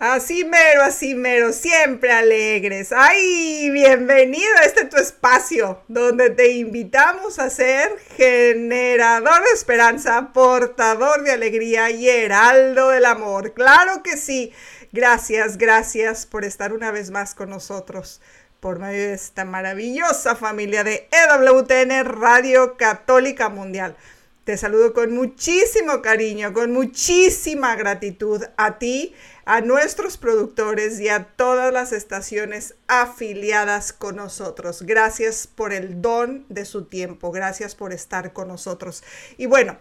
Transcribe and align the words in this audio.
Así 0.00 0.46
mero, 0.46 0.82
así 0.82 1.14
mero, 1.14 1.52
siempre 1.52 2.10
alegres. 2.10 2.90
¡Ay! 2.90 3.68
Bienvenido 3.68 4.48
a 4.58 4.64
este 4.64 4.86
tu 4.86 4.96
espacio, 4.96 5.82
donde 5.88 6.30
te 6.30 6.52
invitamos 6.52 7.38
a 7.38 7.50
ser 7.50 7.98
generador 8.16 9.44
de 9.44 9.50
esperanza, 9.52 10.30
portador 10.32 11.22
de 11.22 11.32
alegría 11.32 11.90
y 11.90 12.08
heraldo 12.08 12.88
del 12.88 13.04
amor. 13.04 13.52
Claro 13.52 14.02
que 14.02 14.16
sí. 14.16 14.54
Gracias, 14.90 15.58
gracias 15.58 16.24
por 16.24 16.46
estar 16.46 16.72
una 16.72 16.90
vez 16.92 17.10
más 17.10 17.34
con 17.34 17.50
nosotros 17.50 18.22
por 18.58 18.78
medio 18.78 19.08
de 19.08 19.12
esta 19.12 19.44
maravillosa 19.44 20.34
familia 20.34 20.82
de 20.82 21.10
EWTN 21.12 22.06
Radio 22.06 22.78
Católica 22.78 23.50
Mundial. 23.50 23.96
Te 24.50 24.56
saludo 24.56 24.92
con 24.94 25.14
muchísimo 25.14 26.02
cariño, 26.02 26.52
con 26.52 26.72
muchísima 26.72 27.76
gratitud 27.76 28.42
a 28.56 28.78
ti, 28.80 29.14
a 29.44 29.60
nuestros 29.60 30.16
productores 30.16 30.98
y 30.98 31.08
a 31.08 31.22
todas 31.22 31.72
las 31.72 31.92
estaciones 31.92 32.74
afiliadas 32.88 33.92
con 33.92 34.16
nosotros. 34.16 34.82
Gracias 34.82 35.46
por 35.46 35.72
el 35.72 36.02
don 36.02 36.46
de 36.48 36.64
su 36.64 36.86
tiempo, 36.86 37.30
gracias 37.30 37.76
por 37.76 37.92
estar 37.92 38.32
con 38.32 38.48
nosotros. 38.48 39.04
Y 39.38 39.46
bueno, 39.46 39.78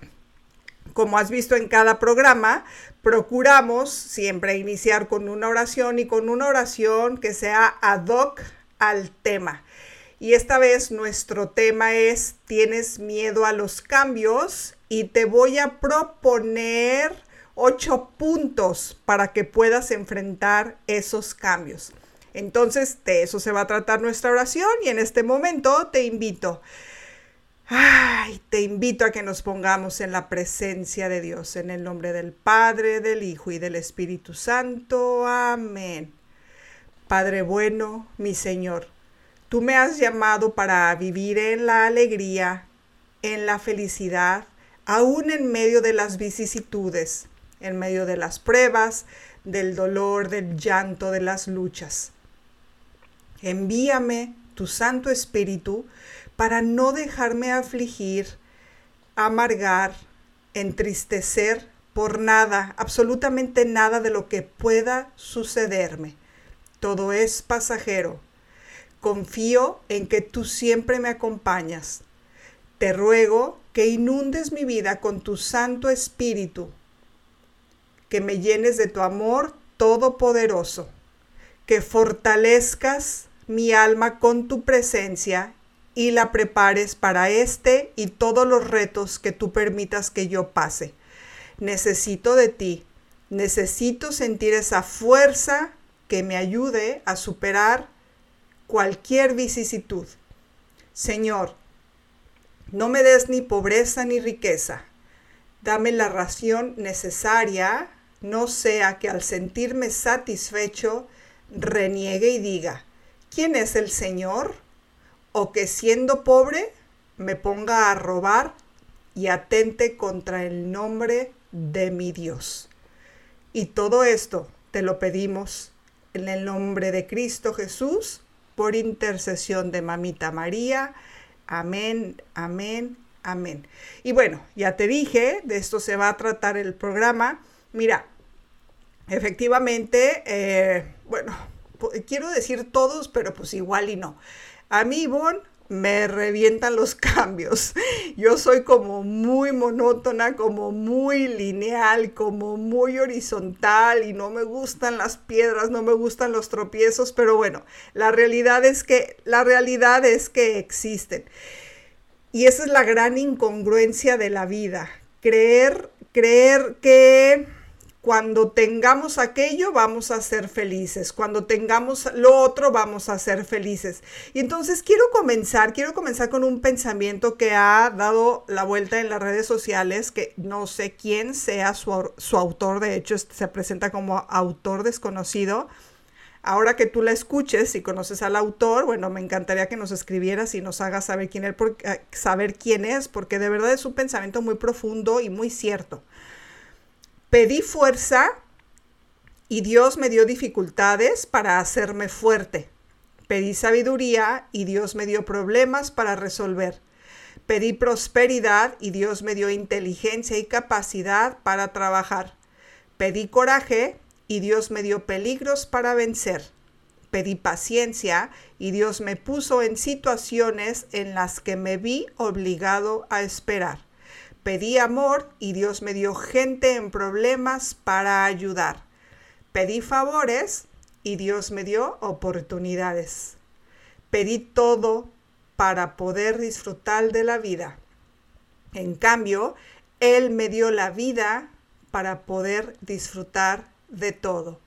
como 0.94 1.18
has 1.18 1.32
visto 1.32 1.56
en 1.56 1.68
cada 1.68 1.98
programa, 1.98 2.64
procuramos 3.02 3.90
siempre 3.90 4.58
iniciar 4.58 5.08
con 5.08 5.30
una 5.30 5.50
oración 5.50 5.98
y 5.98 6.06
con 6.06 6.30
una 6.30 6.46
oración 6.46 7.18
que 7.18 7.34
sea 7.34 7.76
ad 7.82 8.08
hoc 8.08 8.40
al 8.78 9.10
tema. 9.24 9.64
Y 10.20 10.34
esta 10.34 10.60
vez 10.60 10.92
nuestro 10.92 11.50
tema 11.50 11.96
es, 11.96 12.36
¿tienes 12.46 13.00
miedo 13.00 13.46
a 13.46 13.54
los 13.54 13.82
cambios? 13.82 14.76
Y 14.90 15.06
te 15.06 15.24
voy 15.24 15.60
a 15.60 15.80
proponer 15.80 17.16
ocho 17.56 18.12
puntos 18.18 19.02
para 19.06 19.32
que 19.32 19.46
puedas 19.46 19.92
enfrentar 19.92 20.78
esos 20.88 21.34
cambios. 21.34 21.94
Entonces, 22.34 23.04
de 23.06 23.24
eso 23.24 23.40
se 23.40 23.52
va 23.52 23.62
a 23.62 23.68
tratar 23.68 24.02
nuestra 24.02 24.32
oración 24.32 24.70
y 24.84 24.90
en 24.90 25.00
este 25.00 25.24
momento 25.24 25.88
te 25.88 26.04
invito, 26.04 26.62
ay, 27.68 28.42
te 28.50 28.62
invito 28.62 29.06
a 29.06 29.12
que 29.12 29.24
nos 29.24 29.42
pongamos 29.42 30.00
en 30.02 30.12
la 30.12 30.30
presencia 30.30 31.10
de 31.10 31.22
Dios, 31.22 31.56
en 31.56 31.70
el 31.70 31.84
nombre 31.84 32.14
del 32.14 32.34
Padre, 32.34 33.00
del 33.00 33.24
Hijo 33.24 33.52
y 33.52 33.60
del 33.60 33.76
Espíritu 33.76 34.34
Santo. 34.34 35.26
Amén. 35.26 36.14
Padre 37.08 37.42
bueno, 37.42 38.08
mi 38.18 38.36
Señor, 38.36 38.88
tú 39.50 39.62
me 39.62 39.76
has 39.76 39.98
llamado 39.98 40.54
para 40.54 40.94
vivir 40.96 41.38
en 41.38 41.66
la 41.66 41.86
alegría, 41.86 42.66
en 43.22 43.46
la 43.46 43.60
felicidad, 43.60 44.46
aún 44.86 45.30
en 45.30 45.52
medio 45.52 45.82
de 45.82 45.94
las 45.94 46.18
vicisitudes, 46.18 47.28
en 47.60 47.78
medio 47.78 48.06
de 48.06 48.18
las 48.18 48.40
pruebas, 48.40 49.06
del 49.44 49.76
dolor, 49.76 50.30
del 50.30 50.56
llanto, 50.58 51.12
de 51.12 51.22
las 51.22 51.48
luchas. 51.48 52.12
Envíame 53.42 54.36
tu 54.56 54.68
Santo 54.68 55.10
Espíritu 55.10 55.86
para 56.36 56.62
no 56.62 56.94
dejarme 56.94 57.52
afligir, 57.52 58.28
amargar, 59.16 59.94
entristecer 60.54 61.68
por 61.94 62.20
nada, 62.20 62.74
absolutamente 62.78 63.66
nada 63.66 64.00
de 64.00 64.10
lo 64.10 64.30
que 64.30 64.42
pueda 64.42 65.12
sucederme 65.16 66.16
todo 66.80 67.12
es 67.12 67.42
pasajero. 67.42 68.20
Confío 69.00 69.80
en 69.90 70.08
que 70.08 70.22
tú 70.22 70.46
siempre 70.46 71.00
me 71.00 71.10
acompañas. 71.10 72.02
Te 72.78 72.94
ruego 72.94 73.60
que 73.74 73.88
inundes 73.88 74.52
mi 74.52 74.66
vida 74.66 75.00
con 75.00 75.22
tu 75.22 75.38
Santo 75.38 75.90
Espíritu, 75.90 76.70
que 78.10 78.22
me 78.22 78.40
llenes 78.40 78.78
de 78.78 78.88
tu 78.88 79.02
amor 79.02 79.54
todopoderoso, 79.78 80.90
que 81.66 81.82
fortalezcas 81.82 83.28
mi 83.48 83.72
alma 83.72 84.20
con 84.20 84.48
tu 84.48 84.64
presencia 84.64 85.54
y 85.96 86.12
la 86.12 86.32
prepares 86.32 86.96
para 86.96 87.30
este 87.30 87.92
y 87.96 88.08
todos 88.08 88.48
los 88.48 88.70
retos 88.70 89.20
que 89.20 89.32
tú 89.32 89.52
permitas 89.52 90.12
que 90.12 90.28
yo 90.28 90.50
pase. 90.50 90.94
Necesito 91.58 92.36
de 92.36 92.50
ti, 92.50 92.86
necesito 93.30 94.12
sentir 94.12 94.54
esa 94.54 94.84
fuerza 94.84 95.72
que 96.08 96.24
me 96.24 96.38
ayude 96.38 97.02
a 97.06 97.16
superar 97.16 97.88
cualquier 98.70 99.34
vicisitud. 99.34 100.06
Señor, 100.94 101.56
no 102.72 102.88
me 102.88 103.02
des 103.02 103.28
ni 103.28 103.42
pobreza 103.42 104.06
ni 104.06 104.20
riqueza. 104.20 104.84
Dame 105.64 105.92
la 105.92 106.08
ración 106.08 106.76
necesaria, 106.78 107.90
no 108.22 108.48
sea 108.48 109.00
que 109.00 109.10
al 109.10 109.24
sentirme 109.24 109.90
satisfecho 109.90 111.08
reniegue 111.50 112.30
y 112.30 112.38
diga, 112.38 112.86
¿quién 113.34 113.56
es 113.56 113.76
el 113.76 113.90
Señor? 113.90 114.54
O 115.32 115.52
que 115.52 115.66
siendo 115.66 116.24
pobre 116.24 116.72
me 117.18 117.36
ponga 117.36 117.90
a 117.90 117.96
robar 117.96 118.54
y 119.16 119.30
atente 119.30 119.98
contra 119.98 120.46
el 120.46 120.72
nombre 120.72 121.32
de 121.52 121.90
mi 121.90 122.12
Dios. 122.12 122.70
Y 123.52 123.66
todo 123.66 124.04
esto 124.04 124.48
te 124.70 124.84
lo 124.84 125.00
pedimos 125.00 125.72
en 126.14 126.28
el 126.28 126.46
nombre 126.46 126.92
de 126.92 127.08
Cristo 127.08 127.56
Jesús, 127.56 128.22
por 128.60 128.76
intercesión 128.76 129.72
de 129.72 129.82
Mamita 129.82 130.34
María. 130.34 130.94
Amén, 131.48 132.22
amén, 132.34 132.98
amén. 133.24 133.66
Y 134.04 134.12
bueno, 134.12 134.46
ya 134.54 134.76
te 134.76 134.86
dije, 134.86 135.40
de 135.46 135.56
esto 135.56 135.80
se 135.80 135.96
va 135.96 136.10
a 136.10 136.18
tratar 136.18 136.58
el 136.58 136.74
programa. 136.74 137.40
Mira, 137.72 138.06
efectivamente, 139.08 140.24
eh, 140.26 140.94
bueno, 141.06 141.34
quiero 142.06 142.30
decir 142.32 142.70
todos, 142.70 143.08
pero 143.08 143.34
pues 143.34 143.54
igual 143.54 143.88
y 143.90 143.96
no. 143.96 144.18
A 144.68 144.84
mí, 144.84 145.04
Ivonne, 145.04 145.40
me 145.70 146.08
revientan 146.08 146.76
los 146.76 146.96
cambios. 147.16 147.74
Yo 148.18 148.38
soy 148.38 148.64
como 148.64 149.04
muy 149.04 149.54
monótona, 149.54 150.36
como 150.36 150.72
muy 150.72 151.28
lineal, 151.28 152.14
como 152.14 152.58
muy 152.58 153.00
horizontal 153.00 154.04
y 154.04 154.14
no 154.14 154.30
me 154.30 154.44
gustan 154.44 154.98
las 154.98 155.18
piedras, 155.18 155.70
no 155.70 155.82
me 155.82 155.94
gustan 155.94 156.32
los 156.34 156.50
tropiezos, 156.50 157.14
pero 157.14 157.38
bueno, 157.38 157.64
la 157.94 158.12
realidad 158.12 158.66
es 158.66 158.84
que 158.84 159.16
la 159.24 159.44
realidad 159.44 160.04
es 160.04 160.30
que 160.30 160.60
existen. 160.60 161.24
Y 162.32 162.46
esa 162.46 162.64
es 162.64 162.70
la 162.70 162.84
gran 162.84 163.18
incongruencia 163.18 164.18
de 164.18 164.30
la 164.30 164.46
vida, 164.46 164.90
creer 165.22 165.90
creer 166.12 166.76
que 166.82 167.48
cuando 168.02 168.52
tengamos 168.52 169.18
aquello 169.18 169.74
vamos 169.74 170.10
a 170.12 170.22
ser 170.22 170.48
felices, 170.48 171.12
cuando 171.12 171.46
tengamos 171.46 172.10
lo 172.16 172.38
otro 172.38 172.72
vamos 172.72 173.10
a 173.10 173.20
ser 173.20 173.44
felices. 173.44 174.04
Y 174.34 174.40
entonces 174.40 174.84
quiero 174.84 175.04
comenzar, 175.12 175.74
quiero 175.74 175.94
comenzar 175.94 176.30
con 176.30 176.46
un 176.46 176.62
pensamiento 176.62 177.36
que 177.36 177.52
ha 177.52 177.90
dado 177.90 178.46
la 178.48 178.64
vuelta 178.64 179.02
en 179.02 179.10
las 179.10 179.22
redes 179.22 179.46
sociales, 179.46 180.12
que 180.12 180.34
no 180.38 180.66
sé 180.66 180.96
quién 180.96 181.34
sea 181.34 181.74
su, 181.74 181.92
autor, 182.38 182.80
de 182.80 182.96
hecho 182.96 183.18
se 183.18 183.48
presenta 183.50 183.92
como 183.92 184.26
autor 184.30 184.84
desconocido. 184.84 185.68
Ahora 186.42 186.78
que 186.78 186.86
tú 186.86 187.02
la 187.02 187.12
escuches 187.12 187.76
y 187.76 187.82
conoces 187.82 188.22
al 188.22 188.38
autor, 188.38 188.86
bueno, 188.86 189.10
me 189.10 189.20
encantaría 189.20 189.68
que 189.68 189.76
nos 189.76 189.92
escribieras 189.92 190.56
y 190.56 190.62
nos 190.62 190.80
hagas 190.80 191.04
saber 191.04 191.30
quién, 191.30 191.44
eh, 191.44 191.56
saber 192.12 192.54
quién 192.56 192.86
es, 192.86 193.10
porque 193.10 193.40
de 193.40 193.50
verdad 193.50 193.74
es 193.74 193.86
un 193.86 193.94
pensamiento 193.94 194.42
muy 194.42 194.56
profundo 194.56 195.20
y 195.20 195.30
muy 195.30 195.50
cierto. 195.50 196.02
Pedí 197.30 197.62
fuerza 197.62 198.32
y 199.50 199.62
Dios 199.62 199.98
me 199.98 200.10
dio 200.10 200.26
dificultades 200.26 201.28
para 201.28 201.60
hacerme 201.60 202.10
fuerte. 202.10 202.70
Pedí 203.28 203.54
sabiduría 203.54 204.48
y 204.52 204.66
Dios 204.66 204.96
me 204.96 205.06
dio 205.06 205.26
problemas 205.26 205.92
para 205.92 206.16
resolver. 206.16 206.82
Pedí 207.46 207.74
prosperidad 207.74 208.76
y 208.80 208.90
Dios 208.90 209.22
me 209.22 209.36
dio 209.36 209.52
inteligencia 209.52 210.40
y 210.40 210.46
capacidad 210.46 211.38
para 211.44 211.72
trabajar. 211.72 212.36
Pedí 212.98 213.28
coraje 213.28 214.00
y 214.28 214.40
Dios 214.40 214.72
me 214.72 214.82
dio 214.82 215.06
peligros 215.06 215.68
para 215.68 215.94
vencer. 215.94 216.42
Pedí 217.12 217.36
paciencia 217.36 218.32
y 218.58 218.72
Dios 218.72 219.02
me 219.02 219.16
puso 219.16 219.62
en 219.62 219.78
situaciones 219.78 220.88
en 220.94 221.14
las 221.14 221.42
que 221.42 221.56
me 221.56 221.78
vi 221.78 222.08
obligado 222.18 223.06
a 223.12 223.22
esperar. 223.22 223.89
Pedí 224.44 224.78
amor 224.78 225.30
y 225.38 225.54
Dios 225.54 225.82
me 225.82 225.94
dio 225.94 226.16
gente 226.16 226.76
en 226.76 226.92
problemas 226.92 227.76
para 227.76 228.26
ayudar. 228.26 228.84
Pedí 229.52 229.82
favores 229.82 230.68
y 231.04 231.18
Dios 231.18 231.52
me 231.52 231.64
dio 231.64 231.98
oportunidades. 232.02 233.38
Pedí 234.10 234.40
todo 234.40 235.10
para 235.56 235.98
poder 235.98 236.38
disfrutar 236.38 237.12
de 237.12 237.24
la 237.24 237.38
vida. 237.38 237.80
En 238.74 238.96
cambio, 238.96 239.56
Él 240.00 240.30
me 240.30 240.48
dio 240.48 240.72
la 240.72 240.90
vida 240.90 241.52
para 241.92 242.22
poder 242.22 242.78
disfrutar 242.82 243.70
de 243.90 244.14
todo. 244.14 244.60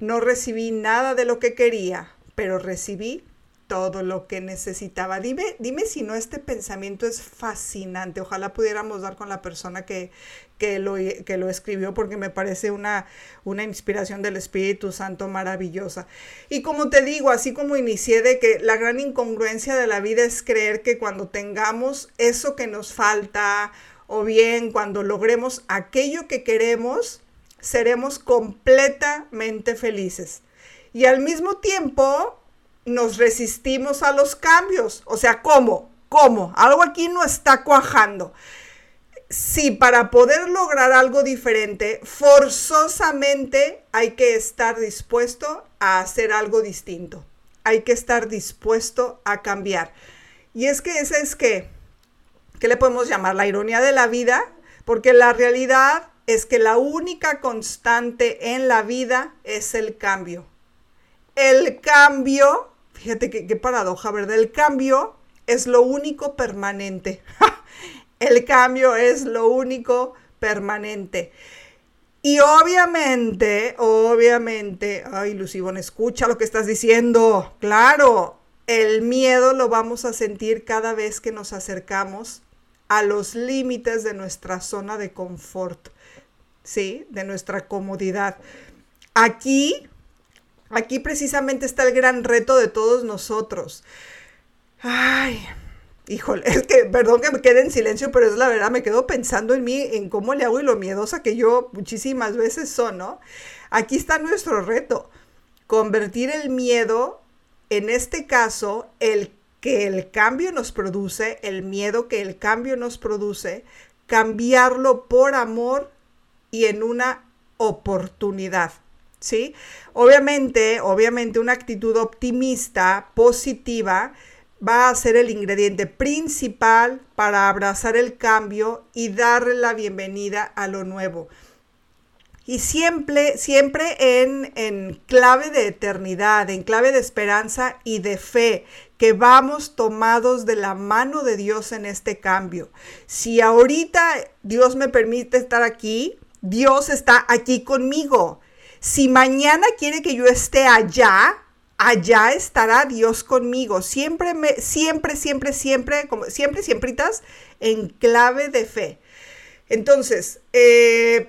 No 0.00 0.18
recibí 0.18 0.72
nada 0.72 1.14
de 1.14 1.24
lo 1.24 1.38
que 1.38 1.54
quería, 1.54 2.10
pero 2.34 2.58
recibí 2.58 3.24
todo 3.72 4.02
lo 4.02 4.26
que 4.26 4.42
necesitaba. 4.42 5.18
Dime, 5.18 5.56
dime 5.58 5.86
si 5.86 6.02
no 6.02 6.14
este 6.14 6.38
pensamiento 6.38 7.06
es 7.06 7.22
fascinante. 7.22 8.20
Ojalá 8.20 8.52
pudiéramos 8.52 9.00
dar 9.00 9.16
con 9.16 9.30
la 9.30 9.40
persona 9.40 9.86
que, 9.86 10.10
que, 10.58 10.78
lo, 10.78 10.96
que 10.96 11.38
lo 11.38 11.48
escribió 11.48 11.94
porque 11.94 12.18
me 12.18 12.28
parece 12.28 12.70
una, 12.70 13.06
una 13.44 13.62
inspiración 13.62 14.20
del 14.20 14.36
Espíritu 14.36 14.92
Santo 14.92 15.26
maravillosa. 15.26 16.06
Y 16.50 16.60
como 16.60 16.90
te 16.90 17.00
digo, 17.00 17.30
así 17.30 17.54
como 17.54 17.78
inicié 17.78 18.20
de 18.20 18.38
que 18.38 18.58
la 18.58 18.76
gran 18.76 19.00
incongruencia 19.00 19.74
de 19.74 19.86
la 19.86 20.00
vida 20.00 20.22
es 20.22 20.42
creer 20.42 20.82
que 20.82 20.98
cuando 20.98 21.28
tengamos 21.28 22.10
eso 22.18 22.54
que 22.54 22.66
nos 22.66 22.92
falta 22.92 23.72
o 24.06 24.22
bien 24.22 24.70
cuando 24.70 25.02
logremos 25.02 25.64
aquello 25.68 26.28
que 26.28 26.44
queremos, 26.44 27.22
seremos 27.58 28.18
completamente 28.18 29.76
felices. 29.76 30.42
Y 30.92 31.06
al 31.06 31.20
mismo 31.20 31.56
tiempo 31.56 32.38
nos 32.84 33.16
resistimos 33.16 34.02
a 34.02 34.12
los 34.12 34.36
cambios. 34.36 35.02
O 35.04 35.16
sea, 35.16 35.42
¿cómo? 35.42 35.90
¿Cómo? 36.08 36.52
Algo 36.56 36.82
aquí 36.82 37.08
no 37.08 37.24
está 37.24 37.64
cuajando. 37.64 38.32
Si 39.30 39.70
para 39.70 40.10
poder 40.10 40.48
lograr 40.50 40.92
algo 40.92 41.22
diferente, 41.22 42.00
forzosamente 42.04 43.82
hay 43.92 44.10
que 44.10 44.34
estar 44.34 44.78
dispuesto 44.78 45.64
a 45.80 46.00
hacer 46.00 46.32
algo 46.32 46.60
distinto. 46.60 47.24
Hay 47.64 47.82
que 47.82 47.92
estar 47.92 48.28
dispuesto 48.28 49.22
a 49.24 49.40
cambiar. 49.40 49.94
Y 50.52 50.66
es 50.66 50.82
que 50.82 50.98
esa 50.98 51.18
es 51.18 51.34
que, 51.34 51.70
¿qué 52.58 52.68
le 52.68 52.76
podemos 52.76 53.08
llamar? 53.08 53.34
La 53.34 53.46
ironía 53.46 53.80
de 53.80 53.92
la 53.92 54.06
vida, 54.06 54.52
porque 54.84 55.14
la 55.14 55.32
realidad 55.32 56.10
es 56.26 56.44
que 56.44 56.58
la 56.58 56.76
única 56.76 57.40
constante 57.40 58.54
en 58.54 58.68
la 58.68 58.82
vida 58.82 59.34
es 59.44 59.74
el 59.74 59.96
cambio. 59.96 60.46
El 61.34 61.80
cambio 61.80 62.71
Fíjate 63.02 63.30
qué, 63.30 63.56
paradoja, 63.56 64.12
¿verdad? 64.12 64.36
El 64.36 64.52
cambio 64.52 65.16
es 65.48 65.66
lo 65.66 65.82
único 65.82 66.36
permanente. 66.36 67.20
El 68.20 68.44
cambio 68.44 68.94
es 68.94 69.24
lo 69.24 69.48
único 69.48 70.14
permanente. 70.38 71.32
Y 72.22 72.38
obviamente, 72.38 73.74
obviamente, 73.78 75.02
ay, 75.10 75.34
Lucibón, 75.34 75.78
escucha 75.78 76.28
lo 76.28 76.38
que 76.38 76.44
estás 76.44 76.66
diciendo. 76.66 77.52
Claro, 77.58 78.36
el 78.68 79.02
miedo 79.02 79.52
lo 79.52 79.68
vamos 79.68 80.04
a 80.04 80.12
sentir 80.12 80.64
cada 80.64 80.94
vez 80.94 81.20
que 81.20 81.32
nos 81.32 81.52
acercamos 81.52 82.42
a 82.86 83.02
los 83.02 83.34
límites 83.34 84.04
de 84.04 84.14
nuestra 84.14 84.60
zona 84.60 84.96
de 84.96 85.12
confort, 85.12 85.88
¿sí? 86.62 87.04
De 87.10 87.24
nuestra 87.24 87.66
comodidad. 87.66 88.36
Aquí 89.14 89.88
Aquí 90.72 91.00
precisamente 91.00 91.66
está 91.66 91.82
el 91.84 91.92
gran 91.92 92.24
reto 92.24 92.56
de 92.56 92.66
todos 92.66 93.04
nosotros. 93.04 93.84
Ay, 94.80 95.46
híjole, 96.08 96.44
es 96.46 96.66
que, 96.66 96.86
perdón 96.86 97.20
que 97.20 97.30
me 97.30 97.42
quede 97.42 97.60
en 97.60 97.70
silencio, 97.70 98.10
pero 98.10 98.26
es 98.26 98.36
la 98.36 98.48
verdad, 98.48 98.70
me 98.70 98.82
quedo 98.82 99.06
pensando 99.06 99.52
en 99.52 99.64
mí, 99.64 99.82
en 99.82 100.08
cómo 100.08 100.34
le 100.34 100.44
hago 100.44 100.60
y 100.60 100.62
lo 100.62 100.76
miedosa 100.76 101.22
que 101.22 101.36
yo 101.36 101.68
muchísimas 101.74 102.38
veces 102.38 102.70
son, 102.70 102.96
¿no? 102.96 103.20
Aquí 103.68 103.96
está 103.96 104.18
nuestro 104.18 104.62
reto, 104.62 105.10
convertir 105.66 106.30
el 106.30 106.48
miedo, 106.48 107.20
en 107.68 107.90
este 107.90 108.26
caso, 108.26 108.88
el 108.98 109.30
que 109.60 109.86
el 109.86 110.10
cambio 110.10 110.52
nos 110.52 110.72
produce, 110.72 111.38
el 111.42 111.62
miedo 111.62 112.08
que 112.08 112.22
el 112.22 112.38
cambio 112.38 112.78
nos 112.78 112.96
produce, 112.96 113.66
cambiarlo 114.06 115.06
por 115.06 115.34
amor 115.34 115.90
y 116.50 116.64
en 116.64 116.82
una 116.82 117.26
oportunidad. 117.58 118.72
¿Sí? 119.22 119.54
Obviamente, 119.94 120.80
obviamente 120.80 121.38
una 121.38 121.52
actitud 121.52 121.96
optimista, 121.96 123.10
positiva, 123.14 124.12
va 124.66 124.88
a 124.88 124.94
ser 124.94 125.16
el 125.16 125.30
ingrediente 125.30 125.86
principal 125.86 127.00
para 127.14 127.48
abrazar 127.48 127.96
el 127.96 128.16
cambio 128.16 128.84
y 128.92 129.08
darle 129.08 129.54
la 129.54 129.74
bienvenida 129.74 130.42
a 130.42 130.68
lo 130.68 130.84
nuevo. 130.84 131.28
Y 132.44 132.58
siempre, 132.58 133.38
siempre 133.38 134.22
en, 134.22 134.52
en, 134.56 135.00
clave 135.06 135.50
de 135.50 135.68
eternidad, 135.68 136.50
en 136.50 136.64
clave 136.64 136.90
de 136.90 136.98
esperanza 136.98 137.78
y 137.84 138.00
de 138.00 138.18
fe, 138.18 138.66
que 138.98 139.12
vamos 139.12 139.76
tomados 139.76 140.44
de 140.44 140.56
la 140.56 140.74
mano 140.74 141.22
de 141.22 141.36
Dios 141.36 141.70
en 141.70 141.86
este 141.86 142.18
cambio. 142.18 142.70
Si 143.06 143.40
ahorita 143.40 144.14
Dios 144.42 144.74
me 144.74 144.88
permite 144.88 145.36
estar 145.36 145.62
aquí, 145.62 146.18
Dios 146.40 146.88
está 146.88 147.24
aquí 147.28 147.62
conmigo. 147.62 148.40
Si 148.82 149.06
mañana 149.06 149.64
quiere 149.78 150.02
que 150.02 150.16
yo 150.16 150.26
esté 150.26 150.66
allá, 150.66 151.40
allá 151.78 152.32
estará 152.32 152.84
Dios 152.84 153.22
conmigo. 153.22 153.80
Siempre, 153.80 154.34
siempre, 154.60 155.14
siempre, 155.14 155.52
siempre, 155.52 156.08
como 156.08 156.24
siempre, 156.24 156.64
siempritas, 156.64 157.22
en 157.60 157.90
clave 157.90 158.48
de 158.48 158.64
fe. 158.64 158.98
Entonces, 159.68 160.40
eh, 160.52 161.28